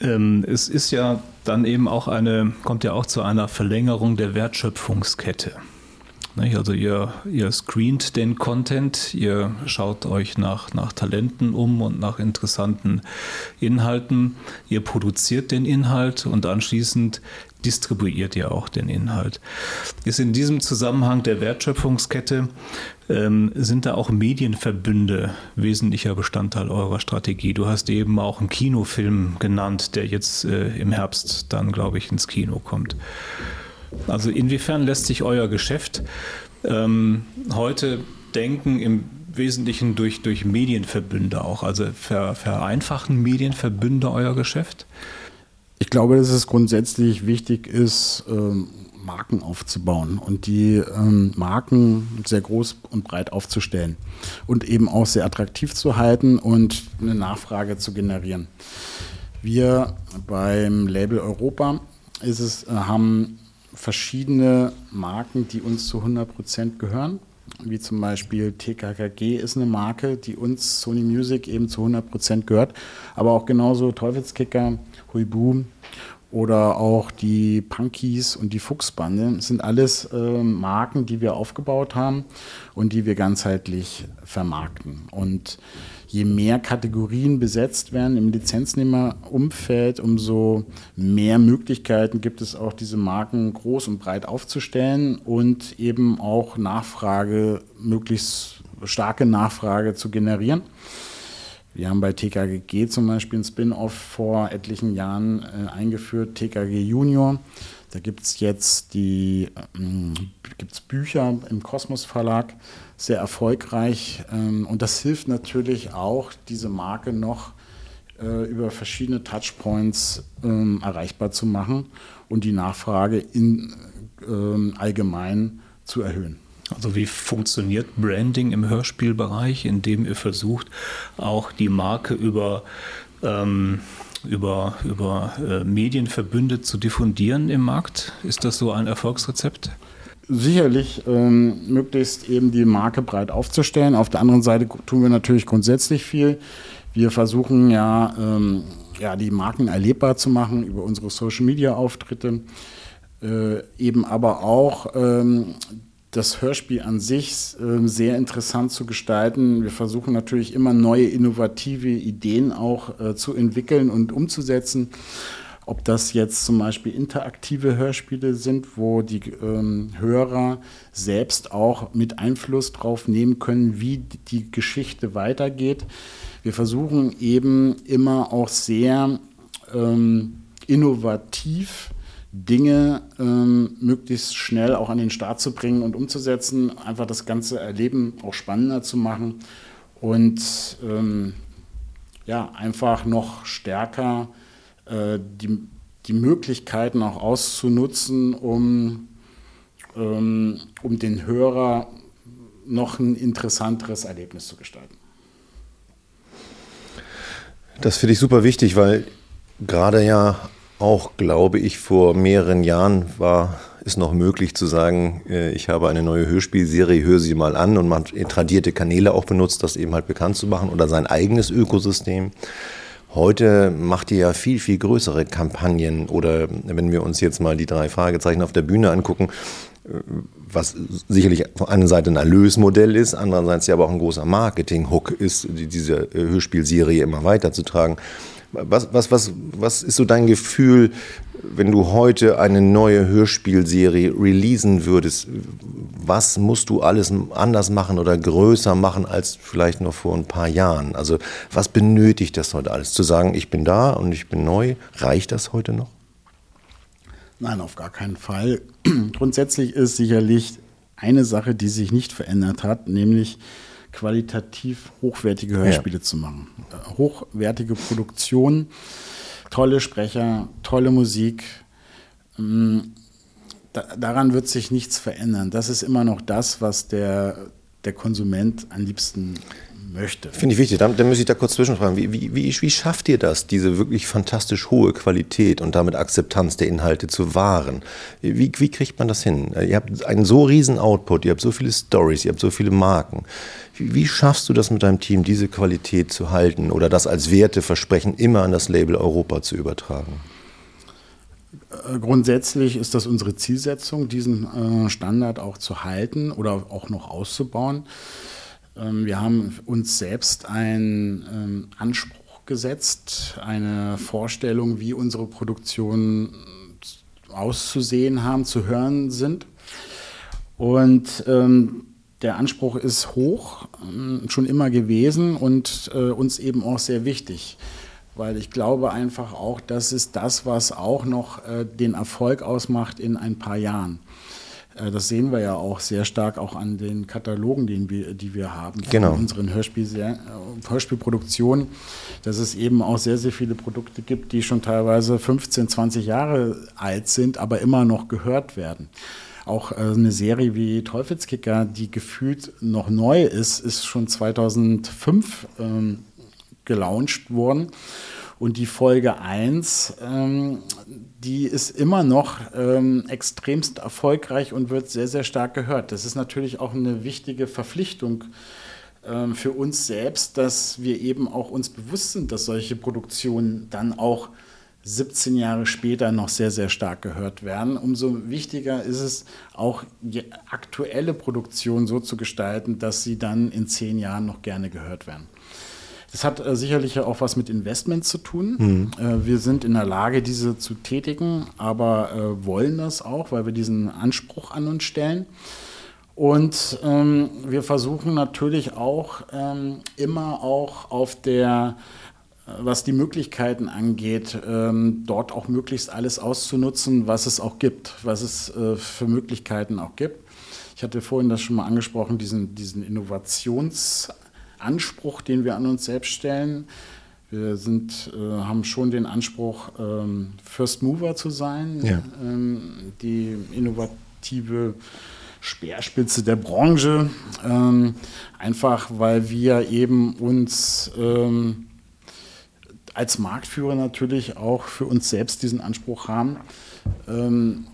[0.00, 4.34] Ähm, es ist ja dann eben auch eine, kommt ja auch zu einer Verlängerung der
[4.34, 5.56] Wertschöpfungskette.
[6.36, 12.20] Also ihr, ihr screent den Content, ihr schaut euch nach, nach Talenten um und nach
[12.20, 13.00] interessanten
[13.58, 14.36] Inhalten,
[14.68, 17.20] ihr produziert den Inhalt und anschließend
[17.64, 19.40] distribuiert ihr auch den Inhalt.
[20.04, 22.48] Ist in diesem Zusammenhang der Wertschöpfungskette,
[23.08, 27.54] ähm, sind da auch Medienverbünde wesentlicher Bestandteil eurer Strategie?
[27.54, 32.12] Du hast eben auch einen Kinofilm genannt, der jetzt äh, im Herbst dann, glaube ich,
[32.12, 32.96] ins Kino kommt.
[34.06, 36.02] Also inwiefern lässt sich euer Geschäft
[36.64, 38.00] ähm, heute
[38.34, 41.62] denken im Wesentlichen durch, durch Medienverbünde auch?
[41.62, 44.86] Also ver, vereinfachen Medienverbünde euer Geschäft?
[45.78, 48.68] Ich glaube, dass es grundsätzlich wichtig ist, ähm,
[49.04, 53.96] Marken aufzubauen und die ähm, Marken sehr groß und breit aufzustellen
[54.46, 58.48] und eben auch sehr attraktiv zu halten und eine Nachfrage zu generieren.
[59.40, 59.94] Wir
[60.26, 61.80] beim Label Europa
[62.20, 63.38] ist es, äh, haben
[63.72, 67.20] verschiedene Marken, die uns zu 100 Prozent gehören.
[67.64, 72.46] Wie zum Beispiel TKKG ist eine Marke, die uns Sony Music eben zu 100 Prozent
[72.46, 72.74] gehört.
[73.14, 74.78] Aber auch genauso Teufelskicker,
[75.12, 75.64] Huibu
[76.30, 79.40] oder auch die Punkies und die Fuchsbande.
[79.40, 82.24] Sind alles äh, Marken, die wir aufgebaut haben
[82.74, 85.04] und die wir ganzheitlich vermarkten.
[85.10, 85.58] Und
[86.06, 90.64] je mehr Kategorien besetzt werden im Lizenznehmerumfeld, umso
[90.96, 97.62] mehr Möglichkeiten gibt es auch, diese Marken groß und breit aufzustellen und eben auch Nachfrage,
[97.78, 100.62] möglichst starke Nachfrage zu generieren.
[101.78, 107.38] Wir haben bei TKG zum Beispiel ein Spin-off vor etlichen Jahren äh, eingeführt, TKG Junior.
[107.92, 110.12] Da gibt es jetzt die ähm,
[110.58, 112.56] gibt's Bücher im Kosmos Verlag,
[112.96, 114.24] sehr erfolgreich.
[114.32, 117.52] Ähm, und das hilft natürlich auch, diese Marke noch
[118.20, 121.86] äh, über verschiedene Touchpoints ähm, erreichbar zu machen
[122.28, 123.72] und die Nachfrage in,
[124.26, 126.40] ähm, allgemein zu erhöhen.
[126.74, 130.68] Also wie funktioniert Branding im Hörspielbereich, indem ihr versucht,
[131.16, 132.62] auch die Marke über,
[133.22, 133.80] ähm,
[134.28, 138.12] über, über äh, Medienverbünde zu diffundieren im Markt?
[138.22, 139.70] Ist das so ein Erfolgsrezept?
[140.28, 143.94] Sicherlich ähm, möglichst eben die Marke breit aufzustellen.
[143.94, 146.38] Auf der anderen Seite tun wir natürlich grundsätzlich viel.
[146.92, 148.64] Wir versuchen ja, ähm,
[149.00, 152.40] ja die Marken erlebbar zu machen über unsere Social-Media-Auftritte.
[153.22, 155.54] Äh, eben aber auch ähm,
[156.10, 159.62] das Hörspiel an sich äh, sehr interessant zu gestalten.
[159.62, 164.88] Wir versuchen natürlich immer neue innovative Ideen auch äh, zu entwickeln und umzusetzen.
[165.66, 172.18] Ob das jetzt zum Beispiel interaktive Hörspiele sind, wo die ähm, Hörer selbst auch mit
[172.18, 175.84] Einfluss drauf nehmen können, wie die Geschichte weitergeht.
[176.42, 179.20] Wir versuchen eben immer auch sehr
[179.74, 181.90] ähm, innovativ
[182.32, 187.58] Dinge ähm, möglichst schnell auch an den Start zu bringen und umzusetzen, einfach das ganze
[187.58, 189.36] Erleben auch spannender zu machen
[190.00, 190.40] und
[190.82, 191.34] ähm,
[192.26, 194.28] ja, einfach noch stärker
[194.84, 195.58] äh, die,
[196.06, 199.08] die Möglichkeiten auch auszunutzen, um,
[199.96, 201.88] ähm, um den Hörer
[202.66, 204.96] noch ein interessanteres Erlebnis zu gestalten.
[207.80, 209.06] Das finde ich super wichtig, weil
[209.60, 210.38] gerade ja
[210.78, 215.88] auch, glaube ich, vor mehreren Jahren war es noch möglich zu sagen, äh, ich habe
[215.88, 219.94] eine neue Hörspielserie, höre sie mal an und man tradierte Kanäle auch benutzt, das eben
[219.94, 222.30] halt bekannt zu machen oder sein eigenes Ökosystem.
[223.14, 227.66] Heute macht ihr ja viel, viel größere Kampagnen oder wenn wir uns jetzt mal die
[227.66, 229.28] drei Fragezeichen auf der Bühne angucken,
[229.84, 229.98] äh,
[230.50, 230.76] was
[231.08, 235.46] sicherlich von einer Seite ein Erlösmodell ist, andererseits ja aber auch ein großer Marketing-Hook ist,
[235.50, 237.96] diese äh, Hörspielserie immer weiterzutragen.
[238.52, 240.90] Was, was, was, was ist so dein Gefühl,
[241.42, 245.28] wenn du heute eine neue Hörspielserie releasen würdest?
[246.04, 250.48] Was musst du alles anders machen oder größer machen als vielleicht noch vor ein paar
[250.48, 250.96] Jahren?
[250.96, 251.18] Also
[251.52, 252.92] was benötigt das heute alles?
[252.92, 255.88] Zu sagen, ich bin da und ich bin neu, reicht das heute noch?
[257.40, 258.62] Nein, auf gar keinen Fall.
[259.16, 260.58] Grundsätzlich ist sicherlich
[260.96, 263.38] eine Sache, die sich nicht verändert hat, nämlich
[263.92, 266.02] qualitativ hochwertige Hörspiele ja.
[266.02, 266.48] zu machen.
[266.96, 268.68] Hochwertige Produktion,
[269.50, 271.42] tolle Sprecher, tolle Musik.
[272.36, 272.80] Mm,
[273.72, 275.50] daran wird sich nichts verändern.
[275.50, 277.50] Das ist immer noch das, was der,
[277.84, 279.34] der Konsument am liebsten
[279.92, 280.30] möchte.
[280.30, 280.78] Finde ich wichtig.
[280.78, 281.96] Dann, dann muss ich da kurz zwischenfragen.
[281.96, 286.56] Wie, wie, wie, wie schafft ihr das, diese wirklich fantastisch hohe Qualität und damit Akzeptanz
[286.56, 287.82] der Inhalte zu wahren?
[288.20, 289.54] Wie, wie kriegt man das hin?
[289.54, 292.70] Ihr habt einen so riesen Output, ihr habt so viele Stories, ihr habt so viele
[292.70, 293.24] Marken.
[293.78, 298.14] Wie, schaffst du das mit deinem Team, diese Qualität zu halten oder das als Werteversprechen
[298.14, 300.20] immer an das Label Europa zu übertragen?
[301.70, 307.08] Äh, grundsätzlich ist das unsere Zielsetzung, diesen äh, Standard auch zu halten oder auch noch
[307.08, 307.84] auszubauen.
[308.76, 316.34] Ähm, wir haben uns selbst einen ähm, Anspruch gesetzt, eine Vorstellung, wie unsere Produktionen
[317.28, 319.46] auszusehen haben, zu hören sind.
[320.56, 321.87] Und ähm,
[322.22, 323.68] der Anspruch ist hoch,
[324.28, 327.56] schon immer gewesen und äh, uns eben auch sehr wichtig.
[328.16, 332.98] Weil ich glaube einfach auch, das ist das, was auch noch äh, den Erfolg ausmacht
[332.98, 334.00] in ein paar Jahren.
[334.74, 338.34] Äh, das sehen wir ja auch sehr stark auch an den Katalogen, den wir, die
[338.34, 339.12] wir haben genau.
[339.12, 339.86] unseren Hörspiel
[340.68, 341.68] Hörspielproduktionen,
[342.22, 346.56] dass es eben auch sehr, sehr viele Produkte gibt, die schon teilweise 15, 20 Jahre
[346.74, 348.88] alt sind, aber immer noch gehört werden.
[349.48, 356.04] Auch äh, eine Serie wie Teufelskicker, die gefühlt noch neu ist, ist schon 2005 ähm,
[356.64, 357.70] gelauncht worden.
[358.38, 365.08] Und die Folge 1, ähm, die ist immer noch ähm, extremst erfolgreich und wird sehr,
[365.08, 365.92] sehr stark gehört.
[365.92, 368.24] Das ist natürlich auch eine wichtige Verpflichtung
[369.04, 373.98] ähm, für uns selbst, dass wir eben auch uns bewusst sind, dass solche Produktionen dann
[373.98, 374.28] auch
[374.88, 377.76] 17 Jahre später noch sehr, sehr stark gehört werden.
[377.76, 383.66] Umso wichtiger ist es, auch die aktuelle Produktion so zu gestalten, dass sie dann in
[383.66, 385.28] zehn Jahren noch gerne gehört werden.
[386.10, 388.56] Das hat äh, sicherlich auch was mit Investments zu tun.
[388.58, 388.90] Mhm.
[388.98, 393.44] Äh, wir sind in der Lage, diese zu tätigen, aber äh, wollen das auch, weil
[393.44, 395.26] wir diesen Anspruch an uns stellen.
[396.18, 401.76] Und ähm, wir versuchen natürlich auch ähm, immer auch auf der
[402.60, 408.22] was die Möglichkeiten angeht, ähm, dort auch möglichst alles auszunutzen, was es auch gibt, was
[408.22, 410.20] es äh, für Möglichkeiten auch gibt.
[410.76, 414.08] Ich hatte vorhin das schon mal angesprochen, diesen, diesen Innovations-
[414.58, 416.66] Anspruch, den wir an uns selbst stellen.
[417.30, 422.02] Wir sind, äh, haben schon den Anspruch, ähm, First Mover zu sein, ja.
[422.22, 424.74] ähm, die innovative
[425.40, 427.10] Speerspitze der Branche,
[427.44, 427.94] ähm,
[428.38, 431.67] einfach weil wir eben uns ähm,
[432.98, 436.38] als Marktführer natürlich auch für uns selbst diesen Anspruch haben,
[437.06, 437.68] ähm,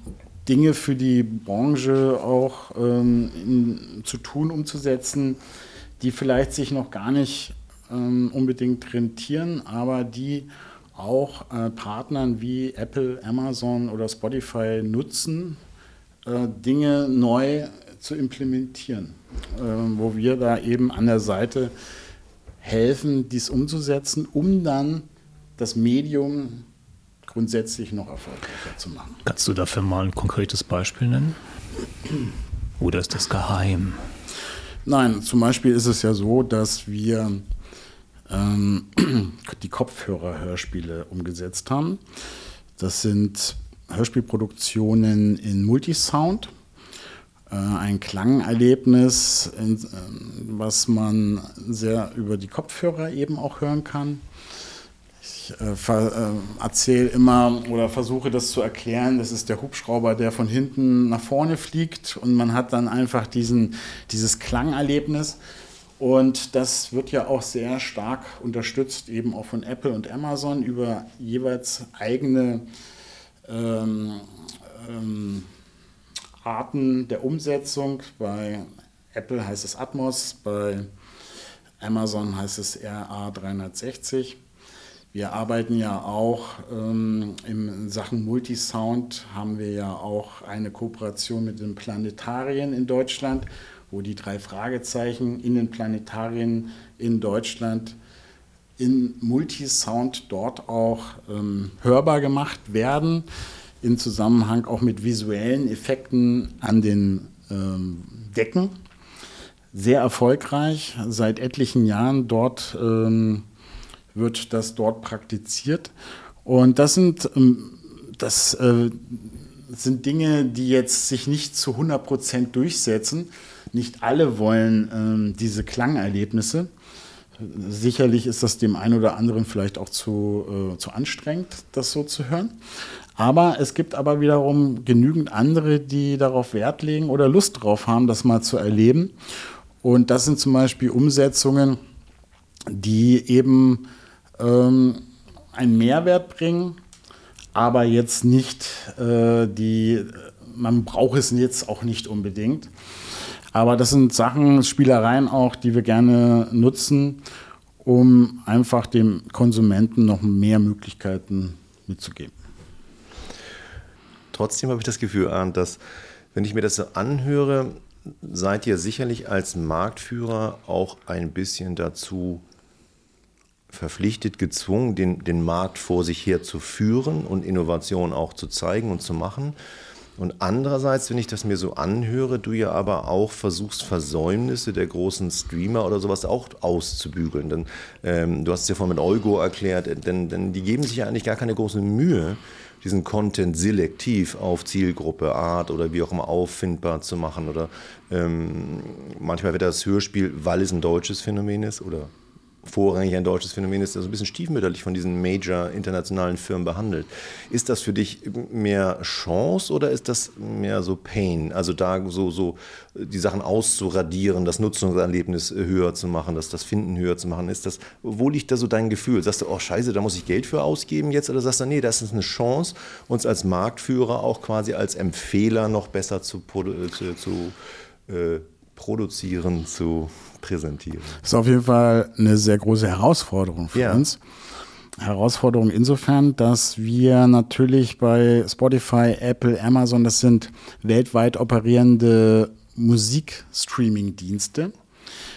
[0.46, 5.36] Dinge für die Branche auch ähm, in, zu tun, umzusetzen,
[6.02, 7.54] die vielleicht sich noch gar nicht
[7.90, 10.48] ähm, unbedingt rentieren, aber die
[10.94, 15.56] auch äh, Partnern wie Apple, Amazon oder Spotify nutzen,
[16.26, 17.66] äh, Dinge neu
[17.98, 19.14] zu implementieren,
[19.56, 19.62] äh,
[19.96, 21.70] wo wir da eben an der Seite
[22.58, 25.04] helfen, dies umzusetzen, um dann
[25.56, 26.64] das Medium
[27.26, 29.16] grundsätzlich noch erfolgreicher zu machen.
[29.24, 31.34] Kannst du dafür mal ein konkretes Beispiel nennen?
[32.80, 33.94] Oder ist das geheim?
[34.84, 37.30] Nein, zum Beispiel ist es ja so, dass wir
[38.30, 38.86] ähm,
[39.62, 41.98] die Kopfhörer-Hörspiele umgesetzt haben.
[42.78, 43.56] Das sind
[43.88, 46.48] Hörspielproduktionen in Multisound.
[47.50, 49.78] Äh, ein Klangerlebnis, in, äh,
[50.48, 54.20] was man sehr über die Kopfhörer eben auch hören kann.
[55.46, 59.18] Ich äh, äh, erzähle immer oder versuche das zu erklären.
[59.18, 63.26] Das ist der Hubschrauber, der von hinten nach vorne fliegt und man hat dann einfach
[63.26, 63.74] diesen,
[64.10, 65.36] dieses Klangerlebnis.
[65.98, 71.04] Und das wird ja auch sehr stark unterstützt, eben auch von Apple und Amazon über
[71.18, 72.62] jeweils eigene
[73.46, 74.20] ähm,
[74.88, 75.44] ähm,
[76.42, 78.02] Arten der Umsetzung.
[78.18, 78.64] Bei
[79.12, 80.86] Apple heißt es Atmos, bei
[81.80, 84.36] Amazon heißt es RA360.
[85.14, 91.60] Wir arbeiten ja auch ähm, in Sachen Multisound, haben wir ja auch eine Kooperation mit
[91.60, 93.46] den Planetarien in Deutschland,
[93.92, 97.94] wo die drei Fragezeichen in den Planetarien in Deutschland
[98.76, 103.22] in Multisound dort auch ähm, hörbar gemacht werden,
[103.82, 108.02] in Zusammenhang auch mit visuellen Effekten an den ähm,
[108.36, 108.70] Decken.
[109.72, 113.44] Sehr erfolgreich, seit etlichen Jahren dort ähm,
[114.14, 115.90] wird das dort praktiziert.
[116.44, 117.78] Und das sind, ähm,
[118.18, 118.90] das, äh,
[119.68, 123.30] sind Dinge, die jetzt sich nicht zu 100 Prozent durchsetzen.
[123.72, 126.68] Nicht alle wollen ähm, diese Klangerlebnisse.
[127.68, 132.04] Sicherlich ist das dem einen oder anderen vielleicht auch zu, äh, zu anstrengend, das so
[132.04, 132.50] zu hören.
[133.16, 138.06] Aber es gibt aber wiederum genügend andere, die darauf Wert legen oder Lust drauf haben,
[138.06, 139.10] das mal zu erleben.
[139.82, 141.78] Und das sind zum Beispiel Umsetzungen,
[142.70, 143.88] die eben
[144.38, 145.02] ähm,
[145.52, 146.76] einen Mehrwert bringen,
[147.52, 148.66] aber jetzt nicht
[148.98, 150.04] äh, die,
[150.54, 152.68] man braucht es jetzt auch nicht unbedingt.
[153.52, 157.22] Aber das sind Sachen, Spielereien auch, die wir gerne nutzen,
[157.84, 161.54] um einfach dem Konsumenten noch mehr Möglichkeiten
[161.86, 162.32] mitzugeben.
[164.32, 165.78] Trotzdem habe ich das Gefühl, Arndt, dass
[166.34, 167.76] wenn ich mir das so anhöre,
[168.32, 172.40] seid ihr sicherlich als Marktführer auch ein bisschen dazu
[173.74, 178.90] verpflichtet, gezwungen, den, den Markt vor sich her zu führen und Innovationen auch zu zeigen
[178.90, 179.54] und zu machen.
[180.16, 184.86] Und andererseits, wenn ich das mir so anhöre, du ja aber auch versuchst, Versäumnisse der
[184.86, 187.48] großen Streamer oder sowas auch auszubügeln.
[187.48, 187.66] Denn
[188.04, 191.06] ähm, du hast es ja vorhin mit Eugo erklärt, denn, denn die geben sich ja
[191.06, 192.36] eigentlich gar keine große Mühe,
[192.84, 197.48] diesen Content selektiv auf Zielgruppe, Art oder wie auch immer auffindbar zu machen.
[197.48, 197.68] Oder
[198.12, 198.84] ähm,
[199.18, 202.08] manchmal wird das Hörspiel, weil es ein deutsches Phänomen ist oder
[202.64, 207.06] vorrangig ein deutsches Phänomen ist, das ein bisschen stiefmütterlich von diesen major internationalen Firmen behandelt.
[207.50, 208.20] Ist das für dich
[208.52, 211.52] mehr Chance oder ist das mehr so Pain?
[211.52, 212.56] Also da so, so
[212.94, 217.48] die Sachen auszuradieren, das Nutzungserlebnis höher zu machen, das, das Finden höher zu machen.
[217.48, 219.22] Ist das, wo liegt da so dein Gefühl?
[219.22, 221.30] Sagst du, oh scheiße, da muss ich Geld für ausgeben jetzt?
[221.30, 222.74] Oder sagst du, nee, das ist eine Chance,
[223.08, 226.42] uns als Marktführer auch quasi als Empfehler noch besser zu,
[226.90, 227.52] zu, zu
[228.12, 228.40] äh,
[228.76, 230.10] produzieren, zu
[230.44, 231.00] präsentieren.
[231.20, 233.92] Das ist auf jeden Fall eine sehr große Herausforderung für ja.
[233.92, 234.18] uns.
[234.98, 240.50] Herausforderung insofern, dass wir natürlich bei Spotify, Apple, Amazon, das sind
[240.82, 244.72] weltweit operierende Musikstreaming-Dienste,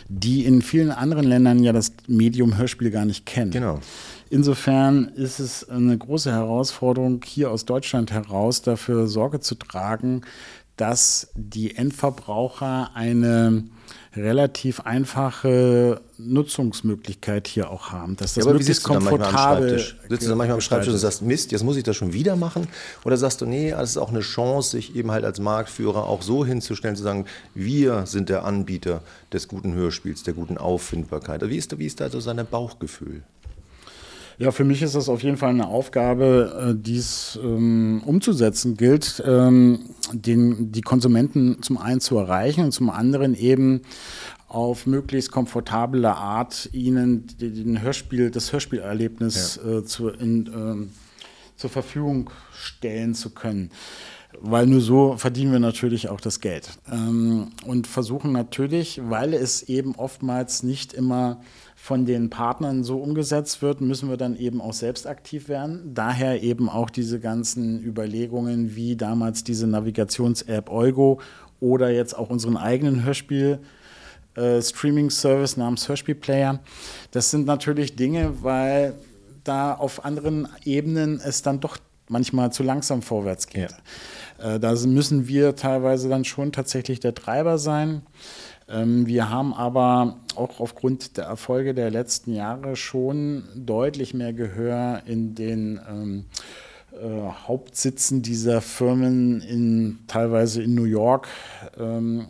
[0.09, 3.51] die in vielen anderen Ländern ja das Medium Hörspiel gar nicht kennen.
[3.51, 3.79] Genau.
[4.29, 10.21] Insofern ist es eine große Herausforderung, hier aus Deutschland heraus dafür Sorge zu tragen,
[10.75, 13.63] dass die Endverbraucher eine
[14.15, 18.15] relativ einfache Nutzungsmöglichkeit hier auch haben.
[18.15, 21.51] Dass das ja, aber möglichst komfortabel Sitzt du dann manchmal am Schreibtisch und sagst, Mist,
[21.51, 22.67] jetzt muss ich das schon wieder machen?
[23.03, 26.21] Oder sagst du, nee, das ist auch eine Chance, sich eben halt als Marktführer auch
[26.21, 29.01] so hinzustellen, zu sagen, wir sind der Anbieter
[29.33, 31.47] des guten Hörspiels, der guten Auffindbarkeit.
[31.47, 33.23] Wie ist, wie ist da so sein Bauchgefühl?
[34.39, 38.77] Ja, für mich ist das auf jeden Fall eine Aufgabe, äh, die es ähm, umzusetzen
[38.77, 39.79] gilt, ähm,
[40.13, 43.81] den, die Konsumenten zum einen zu erreichen und zum anderen eben
[44.47, 49.79] auf möglichst komfortable Art ihnen den Hörspiel, das Hörspielerlebnis ja.
[49.79, 53.71] äh, zu, in, äh, zur Verfügung stellen zu können.
[54.39, 56.69] Weil nur so verdienen wir natürlich auch das Geld.
[56.91, 61.41] Ähm, und versuchen natürlich, weil es eben oftmals nicht immer
[61.75, 65.93] von den Partnern so umgesetzt wird, müssen wir dann eben auch selbst aktiv werden.
[65.93, 71.21] Daher eben auch diese ganzen Überlegungen, wie damals diese Navigations-App Eugo
[71.59, 73.59] oder jetzt auch unseren eigenen Hörspiel.
[74.35, 76.59] Äh, Streaming-Service namens Hörspielplayer.
[77.11, 78.93] Das sind natürlich Dinge, weil
[79.43, 81.77] da auf anderen Ebenen es dann doch
[82.09, 83.73] manchmal zu langsam vorwärts geht.
[84.39, 84.55] Ja.
[84.55, 88.01] Äh, da müssen wir teilweise dann schon tatsächlich der Treiber sein.
[88.69, 95.01] Ähm, wir haben aber auch aufgrund der Erfolge der letzten Jahre schon deutlich mehr Gehör
[95.05, 96.25] in den ähm,
[96.91, 101.27] äh, Hauptsitzen dieser Firmen, in, teilweise in New York.
[101.79, 102.27] Ähm,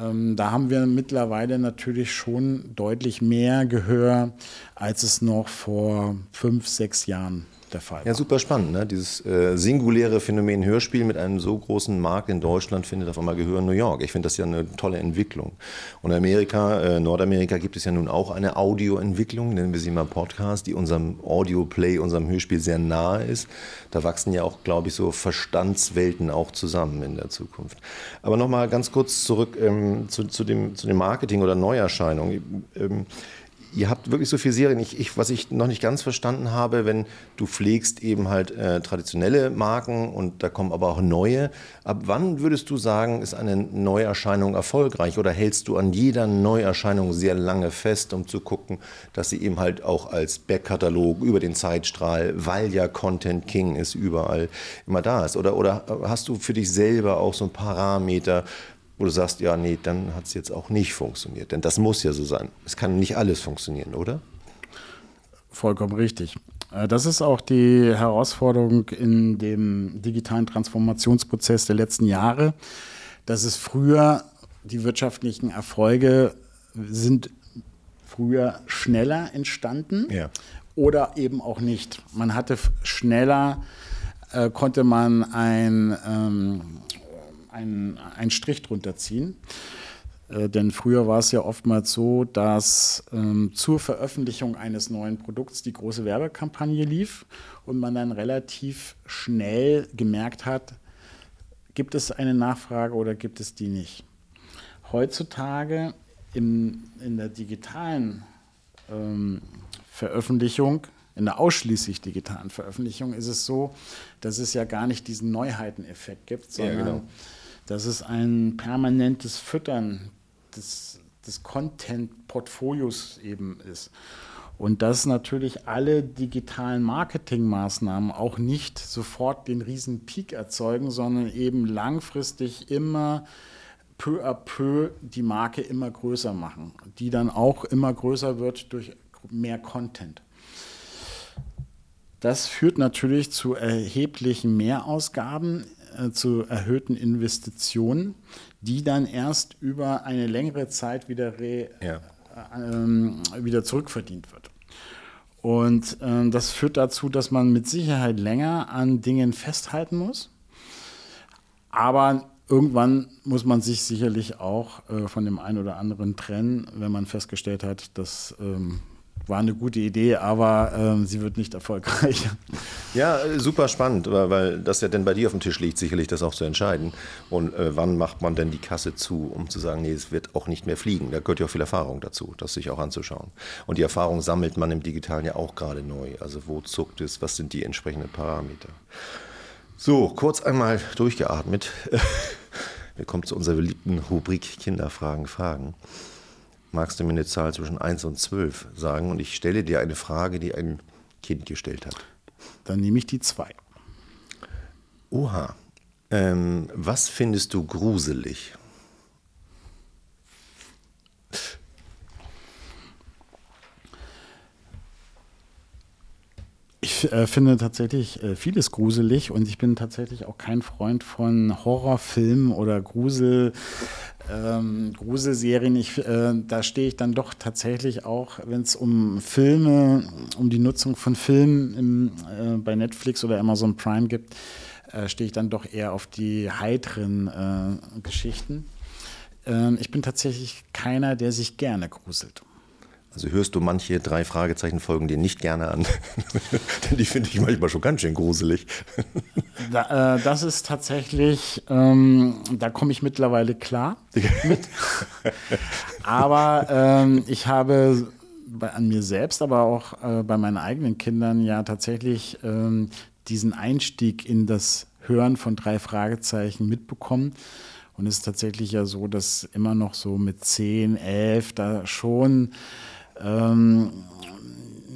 [0.00, 4.32] ähm, da haben wir mittlerweile natürlich schon deutlich mehr Gehör,
[4.74, 8.06] als es noch vor fünf, sechs Jahren der Fall war.
[8.06, 8.72] Ja, super spannend.
[8.72, 8.86] Ne?
[8.86, 13.36] Dieses äh, singuläre Phänomen Hörspiel mit einem so großen Markt in Deutschland findet auf einmal
[13.36, 14.02] Gehör in New York.
[14.02, 15.52] Ich finde das ja eine tolle Entwicklung.
[16.02, 19.90] Und in Amerika, äh, Nordamerika gibt es ja nun auch eine Audioentwicklung, nennen wir sie
[19.90, 23.48] mal Podcast, die unserem Audio-Play, unserem Hörspiel sehr nahe ist.
[23.90, 27.78] Da wachsen ja auch, glaube ich, so Verstandswelten auch zusammen in der Zukunft.
[28.22, 32.64] Aber nochmal ganz kurz zurück ähm, zu, zu, dem, zu dem Marketing oder Neuerscheinungen.
[32.74, 33.06] Ähm,
[33.76, 34.78] ihr habt wirklich so viele Serien.
[34.78, 37.06] Ich, ich, was ich noch nicht ganz verstanden habe, wenn
[37.36, 41.50] du pflegst eben halt äh, traditionelle Marken und da kommen aber auch neue.
[41.84, 47.12] Ab wann würdest du sagen, ist eine Neuerscheinung erfolgreich oder hältst du an jeder Neuerscheinung
[47.12, 48.78] sehr lange fest, um zu gucken,
[49.12, 53.94] dass sie eben halt auch als Backkatalog über den Zeitstrahl, weil ja Content King ist,
[53.94, 54.48] überall
[54.86, 55.36] immer da ist?
[55.36, 58.44] Oder, oder hast du für dich selber auch so ein Parameter,
[58.98, 61.52] wo du sagst, ja, nee, dann hat es jetzt auch nicht funktioniert.
[61.52, 62.48] Denn das muss ja so sein.
[62.64, 64.20] Es kann nicht alles funktionieren, oder?
[65.50, 66.36] Vollkommen richtig.
[66.72, 72.54] Äh, das ist auch die Herausforderung in dem digitalen Transformationsprozess der letzten Jahre,
[73.26, 74.24] dass es früher
[74.64, 76.34] die wirtschaftlichen Erfolge
[76.74, 77.30] sind
[78.06, 80.30] früher schneller entstanden ja.
[80.74, 82.02] oder eben auch nicht.
[82.12, 83.62] Man hatte schneller,
[84.32, 86.60] äh, konnte man ein ähm,
[87.56, 89.36] einen, einen Strich drunter ziehen.
[90.28, 95.62] Äh, denn früher war es ja oftmals so, dass ähm, zur Veröffentlichung eines neuen Produkts
[95.62, 97.26] die große Werbekampagne lief
[97.64, 100.74] und man dann relativ schnell gemerkt hat,
[101.74, 104.04] gibt es eine Nachfrage oder gibt es die nicht.
[104.92, 105.94] Heutzutage
[106.34, 108.22] im, in der digitalen
[108.90, 109.42] ähm,
[109.90, 110.86] Veröffentlichung
[111.16, 113.74] in der ausschließlich digitalen Veröffentlichung ist es so,
[114.20, 117.02] dass es ja gar nicht diesen Neuheiteneffekt gibt, sondern ja, genau
[117.66, 120.10] dass es ein permanentes Füttern
[120.56, 123.90] des, des Content-Portfolios eben ist.
[124.58, 131.66] Und dass natürlich alle digitalen Marketingmaßnahmen auch nicht sofort den riesen Peak erzeugen, sondern eben
[131.66, 133.24] langfristig immer
[133.98, 138.92] peu à peu die Marke immer größer machen, die dann auch immer größer wird durch
[139.30, 140.22] mehr Content.
[142.20, 148.14] Das führt natürlich zu erheblichen Mehrausgaben, äh, zu erhöhten Investitionen,
[148.60, 152.00] die dann erst über eine längere Zeit wieder, re, ja.
[152.54, 154.50] äh, wieder zurückverdient wird.
[155.42, 160.30] Und äh, das führt dazu, dass man mit Sicherheit länger an Dingen festhalten muss.
[161.70, 166.90] Aber irgendwann muss man sich sicherlich auch äh, von dem einen oder anderen trennen, wenn
[166.90, 168.80] man festgestellt hat, dass ähm,
[169.28, 172.28] war eine gute Idee, aber ähm, sie wird nicht erfolgreich.
[172.94, 176.06] Ja, äh, super spannend, weil, das ja dann bei dir auf dem Tisch liegt, sicherlich
[176.06, 176.92] das auch zu entscheiden.
[177.28, 180.34] Und äh, wann macht man denn die Kasse zu, um zu sagen, nee, es wird
[180.34, 181.10] auch nicht mehr fliegen?
[181.10, 183.30] Da gehört ja auch viel Erfahrung dazu, das sich auch anzuschauen.
[183.66, 186.12] Und die Erfahrung sammelt man im Digitalen ja auch gerade neu.
[186.20, 188.68] Also wo zuckt es, was sind die entsprechenden Parameter?
[189.76, 191.70] So, kurz einmal durchgeatmet.
[192.96, 195.74] Wir kommen zu unserer beliebten Rubrik Kinderfragen, Fragen
[196.76, 199.96] magst du mir eine Zahl zwischen 1 und 12 sagen und ich stelle dir eine
[199.96, 200.80] Frage, die ein
[201.22, 201.96] Kind gestellt hat.
[202.64, 203.52] Dann nehme ich die 2.
[205.10, 205.56] Oha.
[206.10, 208.52] Ähm, was findest du gruselig?
[216.96, 221.62] Ich äh, finde tatsächlich äh, vieles gruselig und ich bin tatsächlich auch kein Freund von
[221.62, 223.52] Horrorfilmen oder Grusel,
[224.32, 225.76] ähm, Gruselserien.
[225.76, 230.58] Ich, äh, da stehe ich dann doch tatsächlich auch, wenn es um Filme, um die
[230.58, 234.34] Nutzung von Filmen im, äh, bei Netflix oder Amazon Prime gibt,
[234.90, 238.64] äh, stehe ich dann doch eher auf die heiteren äh, Geschichten.
[239.44, 242.40] Ähm, ich bin tatsächlich keiner, der sich gerne gruselt.
[243.16, 245.86] Also hörst du manche drei Fragezeichen Folgen dir nicht gerne an?
[246.90, 248.66] Denn die finde ich manchmal schon ganz schön gruselig.
[249.72, 253.96] Da, äh, das ist tatsächlich, ähm, da komme ich mittlerweile klar
[254.44, 254.60] mit.
[256.02, 258.06] aber ähm, ich habe
[258.46, 262.90] bei, an mir selbst, aber auch äh, bei meinen eigenen Kindern ja tatsächlich ähm,
[263.28, 267.32] diesen Einstieg in das Hören von drei Fragezeichen mitbekommen.
[267.96, 272.50] Und es ist tatsächlich ja so, dass immer noch so mit 10, 11 da schon
[273.20, 273.90] ähm,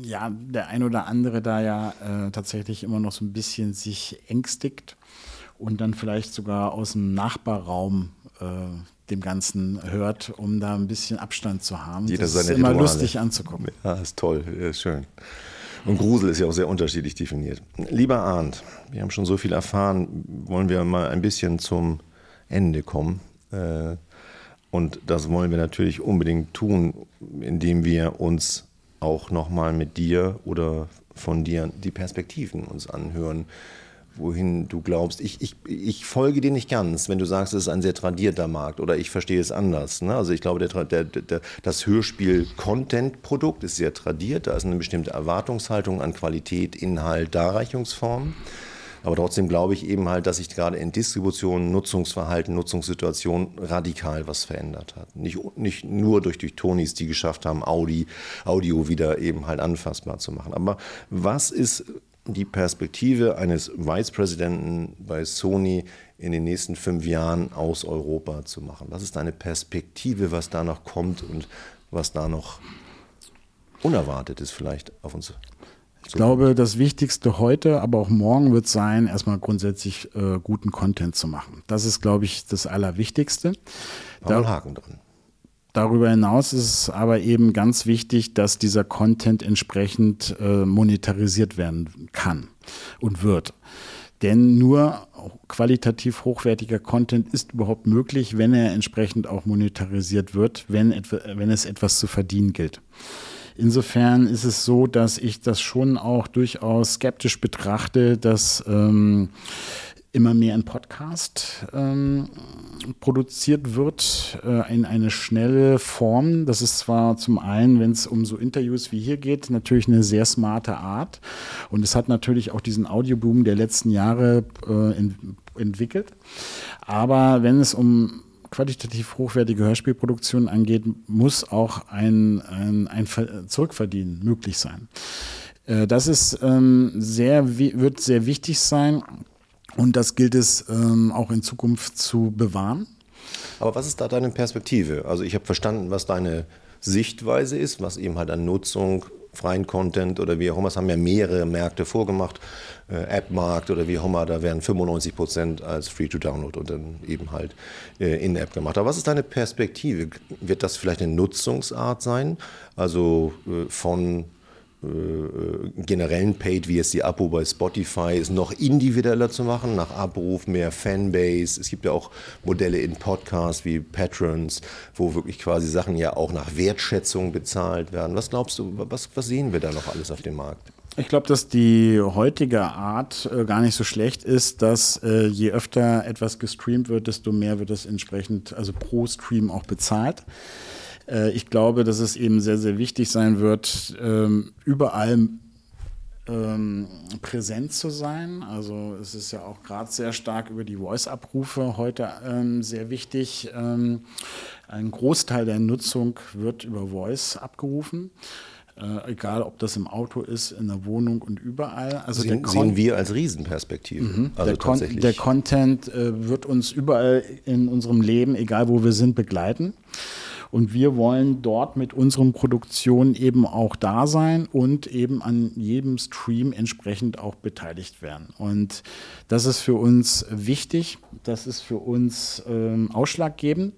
[0.03, 1.95] ja, der ein oder andere da ja
[2.27, 4.97] äh, tatsächlich immer noch so ein bisschen sich ängstigt
[5.59, 8.11] und dann vielleicht sogar aus dem Nachbarraum
[8.41, 8.45] äh,
[9.11, 12.07] dem Ganzen hört, um da ein bisschen Abstand zu haben.
[12.07, 13.69] Jeder das ist immer lustig anzugucken.
[13.85, 15.07] Ja, ist toll, ist schön.
[15.85, 17.63] Und Grusel ist ja auch sehr unterschiedlich definiert.
[17.77, 22.01] Lieber Arndt, wir haben schon so viel erfahren, wollen wir mal ein bisschen zum
[22.49, 23.21] Ende kommen.
[23.51, 23.97] Äh,
[24.71, 26.95] und das wollen wir natürlich unbedingt tun,
[27.41, 28.69] indem wir uns
[29.01, 33.47] auch nochmal mit dir oder von dir die Perspektiven uns anhören,
[34.17, 35.21] wohin du glaubst.
[35.21, 38.49] Ich, ich, ich folge dir nicht ganz, wenn du sagst, es ist ein sehr tradierter
[38.49, 40.03] Markt oder ich verstehe es anders.
[40.03, 40.15] Ne?
[40.15, 45.11] Also ich glaube, der, der, der, das Hörspiel-Content-Produkt ist sehr tradiert, da ist eine bestimmte
[45.11, 48.35] Erwartungshaltung an Qualität, Inhalt, Darreichungsform.
[49.03, 54.45] Aber trotzdem glaube ich eben halt, dass sich gerade in Distribution, Nutzungsverhalten, Nutzungssituation radikal was
[54.45, 55.15] verändert hat.
[55.17, 58.07] Nicht, nicht nur durch die Tonis, die geschafft haben, Audi,
[58.45, 60.55] Audio wieder eben halt anfassbar zu machen.
[60.55, 60.77] Aber
[61.09, 61.85] was ist
[62.27, 65.85] die Perspektive eines Vicepräsidenten bei Sony
[66.19, 68.89] in den nächsten fünf Jahren aus Europa zu machen?
[68.91, 71.49] Was ist deine Perspektive, was da noch kommt und
[71.91, 72.61] was da noch
[73.83, 75.33] unerwartet ist vielleicht auf uns
[76.11, 81.15] ich glaube, das Wichtigste heute, aber auch morgen wird sein, erstmal grundsätzlich äh, guten Content
[81.15, 81.63] zu machen.
[81.69, 83.53] Das ist, glaube ich, das Allerwichtigste.
[84.27, 84.99] Da, Haken dran.
[85.73, 92.09] Darüber hinaus ist es aber eben ganz wichtig, dass dieser Content entsprechend äh, monetarisiert werden
[92.11, 92.49] kann
[92.99, 93.55] und wird.
[94.23, 95.07] Denn nur
[95.47, 101.67] qualitativ hochwertiger Content ist überhaupt möglich, wenn er entsprechend auch monetarisiert wird, wenn, wenn es
[101.67, 102.83] etwas zu verdienen gilt.
[103.61, 109.29] Insofern ist es so, dass ich das schon auch durchaus skeptisch betrachte, dass ähm,
[110.13, 112.29] immer mehr ein Podcast ähm,
[113.01, 116.47] produziert wird äh, in eine schnelle Form.
[116.47, 120.03] Das ist zwar zum einen, wenn es um so Interviews wie hier geht, natürlich eine
[120.03, 121.21] sehr smarte Art.
[121.71, 126.13] Und es hat natürlich auch diesen Audioboom der letzten Jahre äh, in, entwickelt.
[126.81, 133.07] Aber wenn es um qualitativ hochwertige Hörspielproduktion angeht, muss auch ein, ein, ein
[133.49, 134.89] Zurückverdienen möglich sein.
[135.67, 139.03] Äh, das ist ähm, sehr, wird sehr wichtig sein
[139.77, 142.87] und das gilt es ähm, auch in Zukunft zu bewahren.
[143.61, 145.05] Aber was ist da deine Perspektive?
[145.05, 146.47] Also ich habe verstanden, was deine
[146.81, 150.69] Sichtweise ist, was eben halt an Nutzung freien Content oder wie auch immer.
[150.69, 152.41] Es haben ja mehrere Märkte vorgemacht.
[152.91, 157.31] Äh, App-Markt oder wie auch immer, da werden 95 Prozent als Free-to-Download und dann eben
[157.31, 157.55] halt
[158.01, 158.79] äh, in App gemacht.
[158.79, 160.11] Aber was ist deine Perspektive?
[160.41, 162.37] Wird das vielleicht eine Nutzungsart sein?
[162.75, 164.25] Also äh, von
[164.83, 170.47] generellen Paid, wie jetzt die Abo bei Spotify, ist noch individueller zu machen, nach Abruf,
[170.47, 171.61] mehr Fanbase.
[171.61, 172.11] Es gibt ja auch
[172.45, 174.63] Modelle in Podcasts wie Patrons,
[174.95, 178.17] wo wirklich quasi Sachen ja auch nach Wertschätzung bezahlt werden.
[178.17, 180.73] Was glaubst du, was, was sehen wir da noch alles auf dem Markt?
[180.97, 185.53] Ich glaube, dass die heutige Art äh, gar nicht so schlecht ist, dass äh, je
[185.53, 190.25] öfter etwas gestreamt wird, desto mehr wird es entsprechend, also pro Stream auch bezahlt.
[191.11, 195.29] Äh, ich glaube, dass es eben sehr, sehr wichtig sein wird, ähm, überall
[196.29, 196.87] ähm,
[197.23, 198.43] präsent zu sein.
[198.43, 203.51] Also es ist ja auch gerade sehr stark über die Voice-Abrufe heute ähm, sehr wichtig.
[203.55, 204.03] Ähm,
[204.69, 208.11] ein Großteil der Nutzung wird über Voice abgerufen.
[208.77, 212.03] Äh, egal, ob das im Auto ist, in der Wohnung und überall.
[212.07, 214.05] Also sehen, sehen wir als Riesenperspektive.
[214.05, 214.31] Mhm.
[214.37, 218.93] Also der, Con der, Content äh, wird uns überall in unserem Leben, egal wo wir
[218.93, 219.75] sind, begleiten.
[220.51, 225.99] Und wir wollen dort mit unseren Produktionen eben auch da sein und eben an jedem
[225.99, 228.29] Stream entsprechend auch beteiligt werden.
[228.39, 228.83] Und
[229.29, 233.75] das ist für uns wichtig, das ist für uns ähm, ausschlaggebend.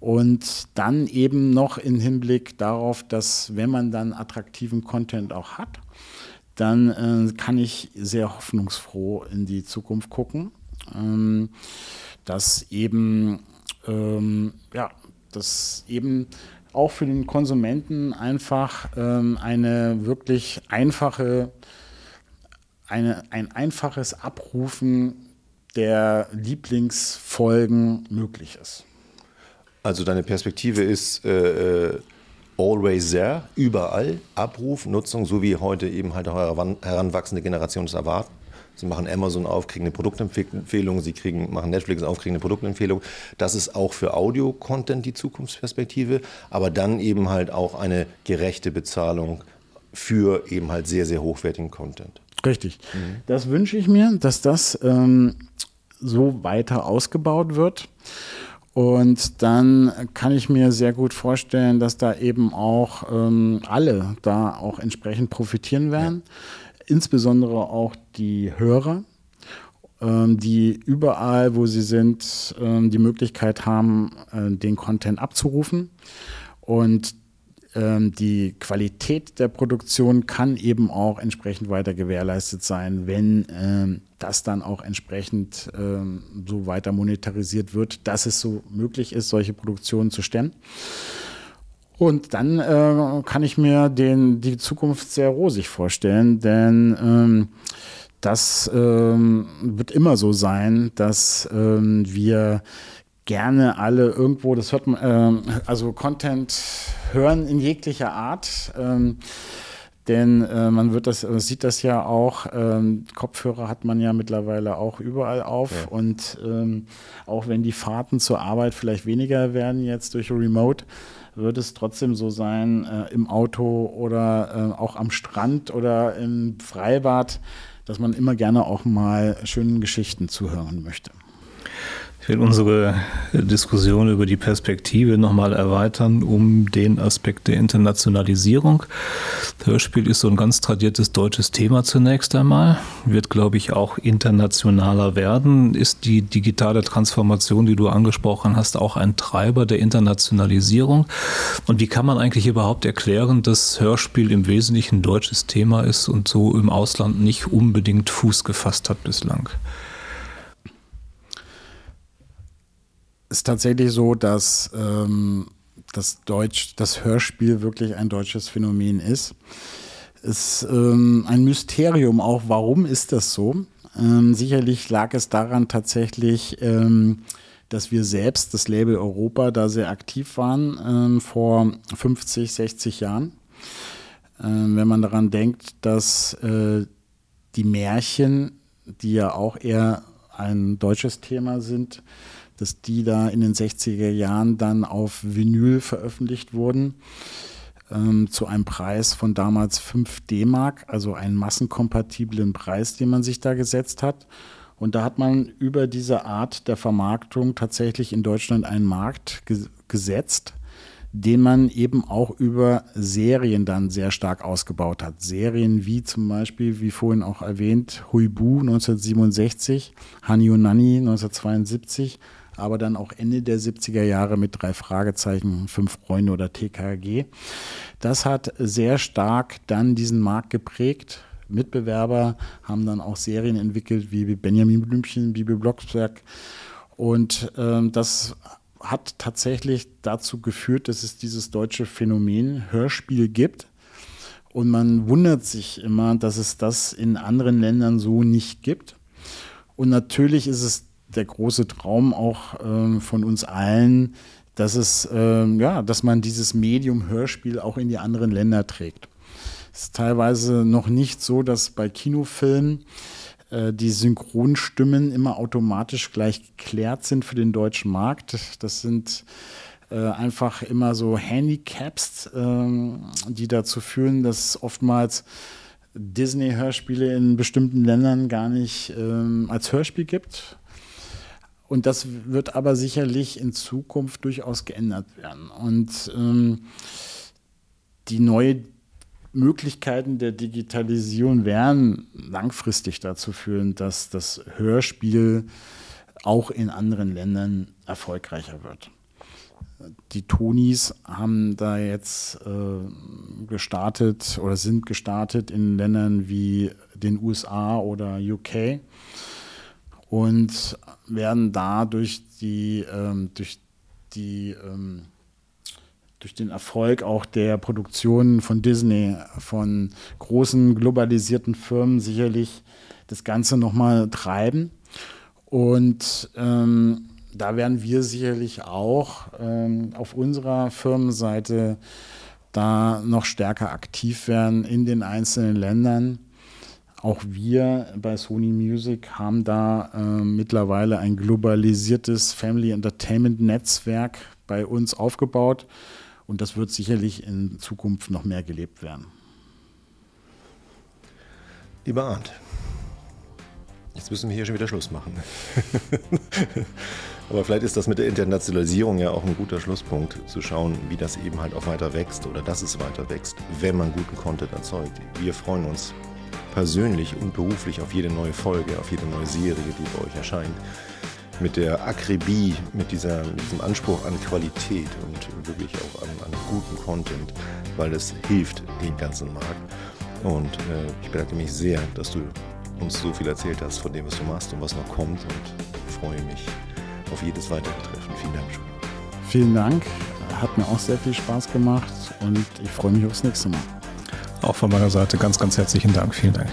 [0.00, 5.80] Und dann eben noch im Hinblick darauf, dass wenn man dann attraktiven Content auch hat,
[6.56, 10.52] dann äh, kann ich sehr hoffnungsfroh in die Zukunft gucken,
[10.94, 11.48] ähm,
[12.26, 13.40] dass eben
[13.86, 14.90] ähm, ja,
[15.36, 16.28] dass eben
[16.72, 21.52] auch für den Konsumenten einfach ähm, eine wirklich einfache,
[22.88, 25.30] eine, ein einfaches Abrufen
[25.76, 28.84] der Lieblingsfolgen möglich ist.
[29.82, 32.00] Also deine Perspektive ist äh, äh
[32.56, 36.36] always there, überall, Abruf, Nutzung, so wie heute eben halt auch
[36.82, 38.32] heranwachsende Generation es erwarten.
[38.76, 43.02] Sie machen Amazon auf, kriegen eine Produktempfehlung, Sie kriegen, machen Netflix auf, kriegen eine Produktempfehlung.
[43.38, 46.20] Das ist auch für Audio-Content die Zukunftsperspektive,
[46.50, 49.44] aber dann eben halt auch eine gerechte Bezahlung
[49.92, 52.20] für eben halt sehr, sehr hochwertigen Content.
[52.44, 52.78] Richtig.
[52.92, 53.22] Mhm.
[53.26, 55.36] Das wünsche ich mir, dass das ähm,
[56.00, 57.88] so weiter ausgebaut wird.
[58.74, 64.56] Und dann kann ich mir sehr gut vorstellen, dass da eben auch ähm, alle da
[64.56, 66.22] auch entsprechend profitieren werden.
[66.26, 66.32] Ja
[66.86, 69.04] insbesondere auch die Hörer,
[70.00, 75.90] ähm, die überall, wo sie sind, ähm, die Möglichkeit haben, äh, den Content abzurufen.
[76.60, 77.14] Und
[77.74, 84.62] ähm, die Qualität der Produktion kann eben auch entsprechend weiter gewährleistet sein, wenn das dann
[84.62, 90.52] auch entsprechend so weiter monetarisiert wird, dass es so möglich ist, solche Produktionen zu stemmen.
[91.98, 97.48] Und dann äh, kann ich mir den, die Zukunft sehr rosig vorstellen, denn ähm,
[98.20, 102.62] das ähm, wird immer so sein, dass ähm, wir
[103.26, 106.54] gerne alle irgendwo, das hört man, äh, also Content
[107.12, 108.72] hören in jeglicher Art.
[108.78, 109.18] Ähm,
[110.08, 114.12] denn äh, man wird das, äh, sieht das ja auch, ähm, Kopfhörer hat man ja
[114.12, 115.72] mittlerweile auch überall auf.
[115.72, 115.88] Ja.
[115.88, 116.86] Und ähm,
[117.26, 120.84] auch wenn die Fahrten zur Arbeit vielleicht weniger werden jetzt durch Remote,
[121.36, 126.58] wird es trotzdem so sein, äh, im Auto oder äh, auch am Strand oder im
[126.60, 127.40] Freibad,
[127.84, 131.10] dass man immer gerne auch mal schönen Geschichten zuhören möchte.
[132.24, 132.94] Ich will unsere
[133.34, 138.84] Diskussion über die Perspektive nochmal erweitern um den Aspekt der Internationalisierung.
[139.62, 145.16] Hörspiel ist so ein ganz tradiertes deutsches Thema zunächst einmal, wird, glaube ich, auch internationaler
[145.16, 145.74] werden.
[145.74, 151.04] Ist die digitale Transformation, die du angesprochen hast, auch ein Treiber der Internationalisierung?
[151.66, 156.08] Und wie kann man eigentlich überhaupt erklären, dass Hörspiel im Wesentlichen ein deutsches Thema ist
[156.08, 159.50] und so im Ausland nicht unbedingt Fuß gefasst hat bislang?
[163.34, 165.48] Ist tatsächlich so, dass ähm,
[165.92, 169.34] das Deutsch, das Hörspiel wirklich ein deutsches Phänomen ist.
[170.22, 173.66] Es ist ähm, ein Mysterium auch, warum ist das so?
[173.98, 177.24] Ähm, sicherlich lag es daran tatsächlich, ähm,
[177.70, 183.32] dass wir selbst, das Label Europa, da sehr aktiv waren ähm, vor 50, 60 Jahren.
[184.40, 186.86] Ähm, wenn man daran denkt, dass äh,
[187.56, 190.04] die Märchen, die ja auch eher
[190.36, 192.00] ein deutsches Thema sind,
[192.56, 196.94] dass die da in den 60er Jahren dann auf Vinyl veröffentlicht wurden
[197.90, 203.40] ähm, zu einem Preis von damals 5 D-Mark, also einen massenkompatiblen Preis, den man sich
[203.40, 204.26] da gesetzt hat.
[204.76, 209.66] Und da hat man über diese Art der Vermarktung tatsächlich in Deutschland einen Markt ge
[209.86, 210.54] gesetzt,
[211.12, 215.20] den man eben auch über Serien dann sehr stark ausgebaut hat.
[215.20, 222.18] Serien wie zum Beispiel, wie vorhin auch erwähnt, Huibu 1967, Hani Nani 1972,
[222.56, 227.24] aber dann auch Ende der 70er Jahre mit drei Fragezeichen, fünf Freunde oder TKG.
[228.00, 231.24] Das hat sehr stark dann diesen Markt geprägt.
[231.48, 236.22] Mitbewerber haben dann auch Serien entwickelt wie Benjamin Blümchen, Bibi Blocksberg.
[236.96, 238.36] Und ähm, das
[238.80, 243.66] hat tatsächlich dazu geführt, dass es dieses deutsche Phänomen Hörspiel gibt.
[244.52, 248.96] Und man wundert sich immer, dass es das in anderen Ländern so nicht gibt.
[249.74, 250.84] Und natürlich ist es
[251.16, 254.14] der große Traum auch ähm, von uns allen,
[254.54, 259.08] dass es, ähm, ja, dass man dieses Medium Hörspiel auch in die anderen Länder trägt.
[259.72, 262.84] Es ist teilweise noch nicht so, dass bei Kinofilmen
[263.50, 268.36] äh, die Synchronstimmen immer automatisch gleich geklärt sind für den deutschen Markt.
[268.60, 269.24] Das sind
[269.90, 275.24] äh, einfach immer so Handicaps, ähm, die dazu führen, dass oftmals
[275.94, 280.58] Disney-Hörspiele in bestimmten Ländern gar nicht ähm, als Hörspiel gibt.
[281.66, 285.50] Und das wird aber sicherlich in Zukunft durchaus geändert werden.
[285.50, 286.66] Und ähm,
[288.08, 288.64] die neue
[289.32, 295.46] Möglichkeiten der Digitalisierung werden langfristig dazu führen, dass das Hörspiel
[296.22, 298.90] auch in anderen Ländern erfolgreicher wird.
[300.12, 307.76] Die Tonis haben da jetzt äh, gestartet oder sind gestartet in Ländern wie den USA
[307.78, 308.80] oder UK
[310.08, 313.58] und werden da durch die, ähm, durch
[314.14, 315.06] die ähm,
[316.24, 319.90] durch den Erfolg auch der Produktion von Disney, von
[320.20, 322.62] großen globalisierten Firmen sicherlich
[323.08, 324.70] das Ganze nochmal treiben.
[325.44, 331.76] Und ähm, da werden wir sicherlich auch ähm, auf unserer Firmenseite
[332.52, 336.20] da noch stärker aktiv werden in den einzelnen Ländern.
[337.04, 344.64] Auch wir bei Sony Music haben da äh, mittlerweile ein globalisiertes Family Entertainment Netzwerk bei
[344.64, 345.66] uns aufgebaut
[346.26, 349.08] und das wird sicherlich in Zukunft noch mehr gelebt werden.
[351.84, 352.32] Lieber Arndt,
[353.94, 355.12] jetzt müssen wir hier schon wieder Schluss machen.
[357.28, 360.96] Aber vielleicht ist das mit der Internationalisierung ja auch ein guter Schlusspunkt, zu schauen, wie
[360.96, 364.54] das eben halt auch weiter wächst oder dass es weiter wächst, wenn man guten Content
[364.54, 365.02] erzeugt.
[365.20, 365.92] Wir freuen uns
[366.54, 370.54] persönlich und beruflich auf jede neue Folge, auf jede neue Serie, die bei euch erscheint
[371.40, 376.32] mit der Akribie, mit, dieser, mit diesem Anspruch an Qualität und wirklich auch an, an
[376.48, 377.32] guten Content,
[377.76, 379.72] weil es hilft dem ganzen Markt.
[380.22, 382.20] Und äh, ich bedanke mich sehr, dass du
[382.80, 385.92] uns so viel erzählt hast von dem, was du machst und was noch kommt und
[386.00, 386.46] freue mich
[387.12, 388.12] auf jedes weitere Treffen.
[388.20, 388.46] Vielen Dank.
[389.28, 389.86] Vielen Dank.
[390.40, 393.83] Hat mir auch sehr viel Spaß gemacht und ich freue mich aufs nächste Mal.
[394.44, 396.14] Auch von meiner Seite ganz, ganz herzlichen Dank.
[396.14, 396.50] Vielen Dank.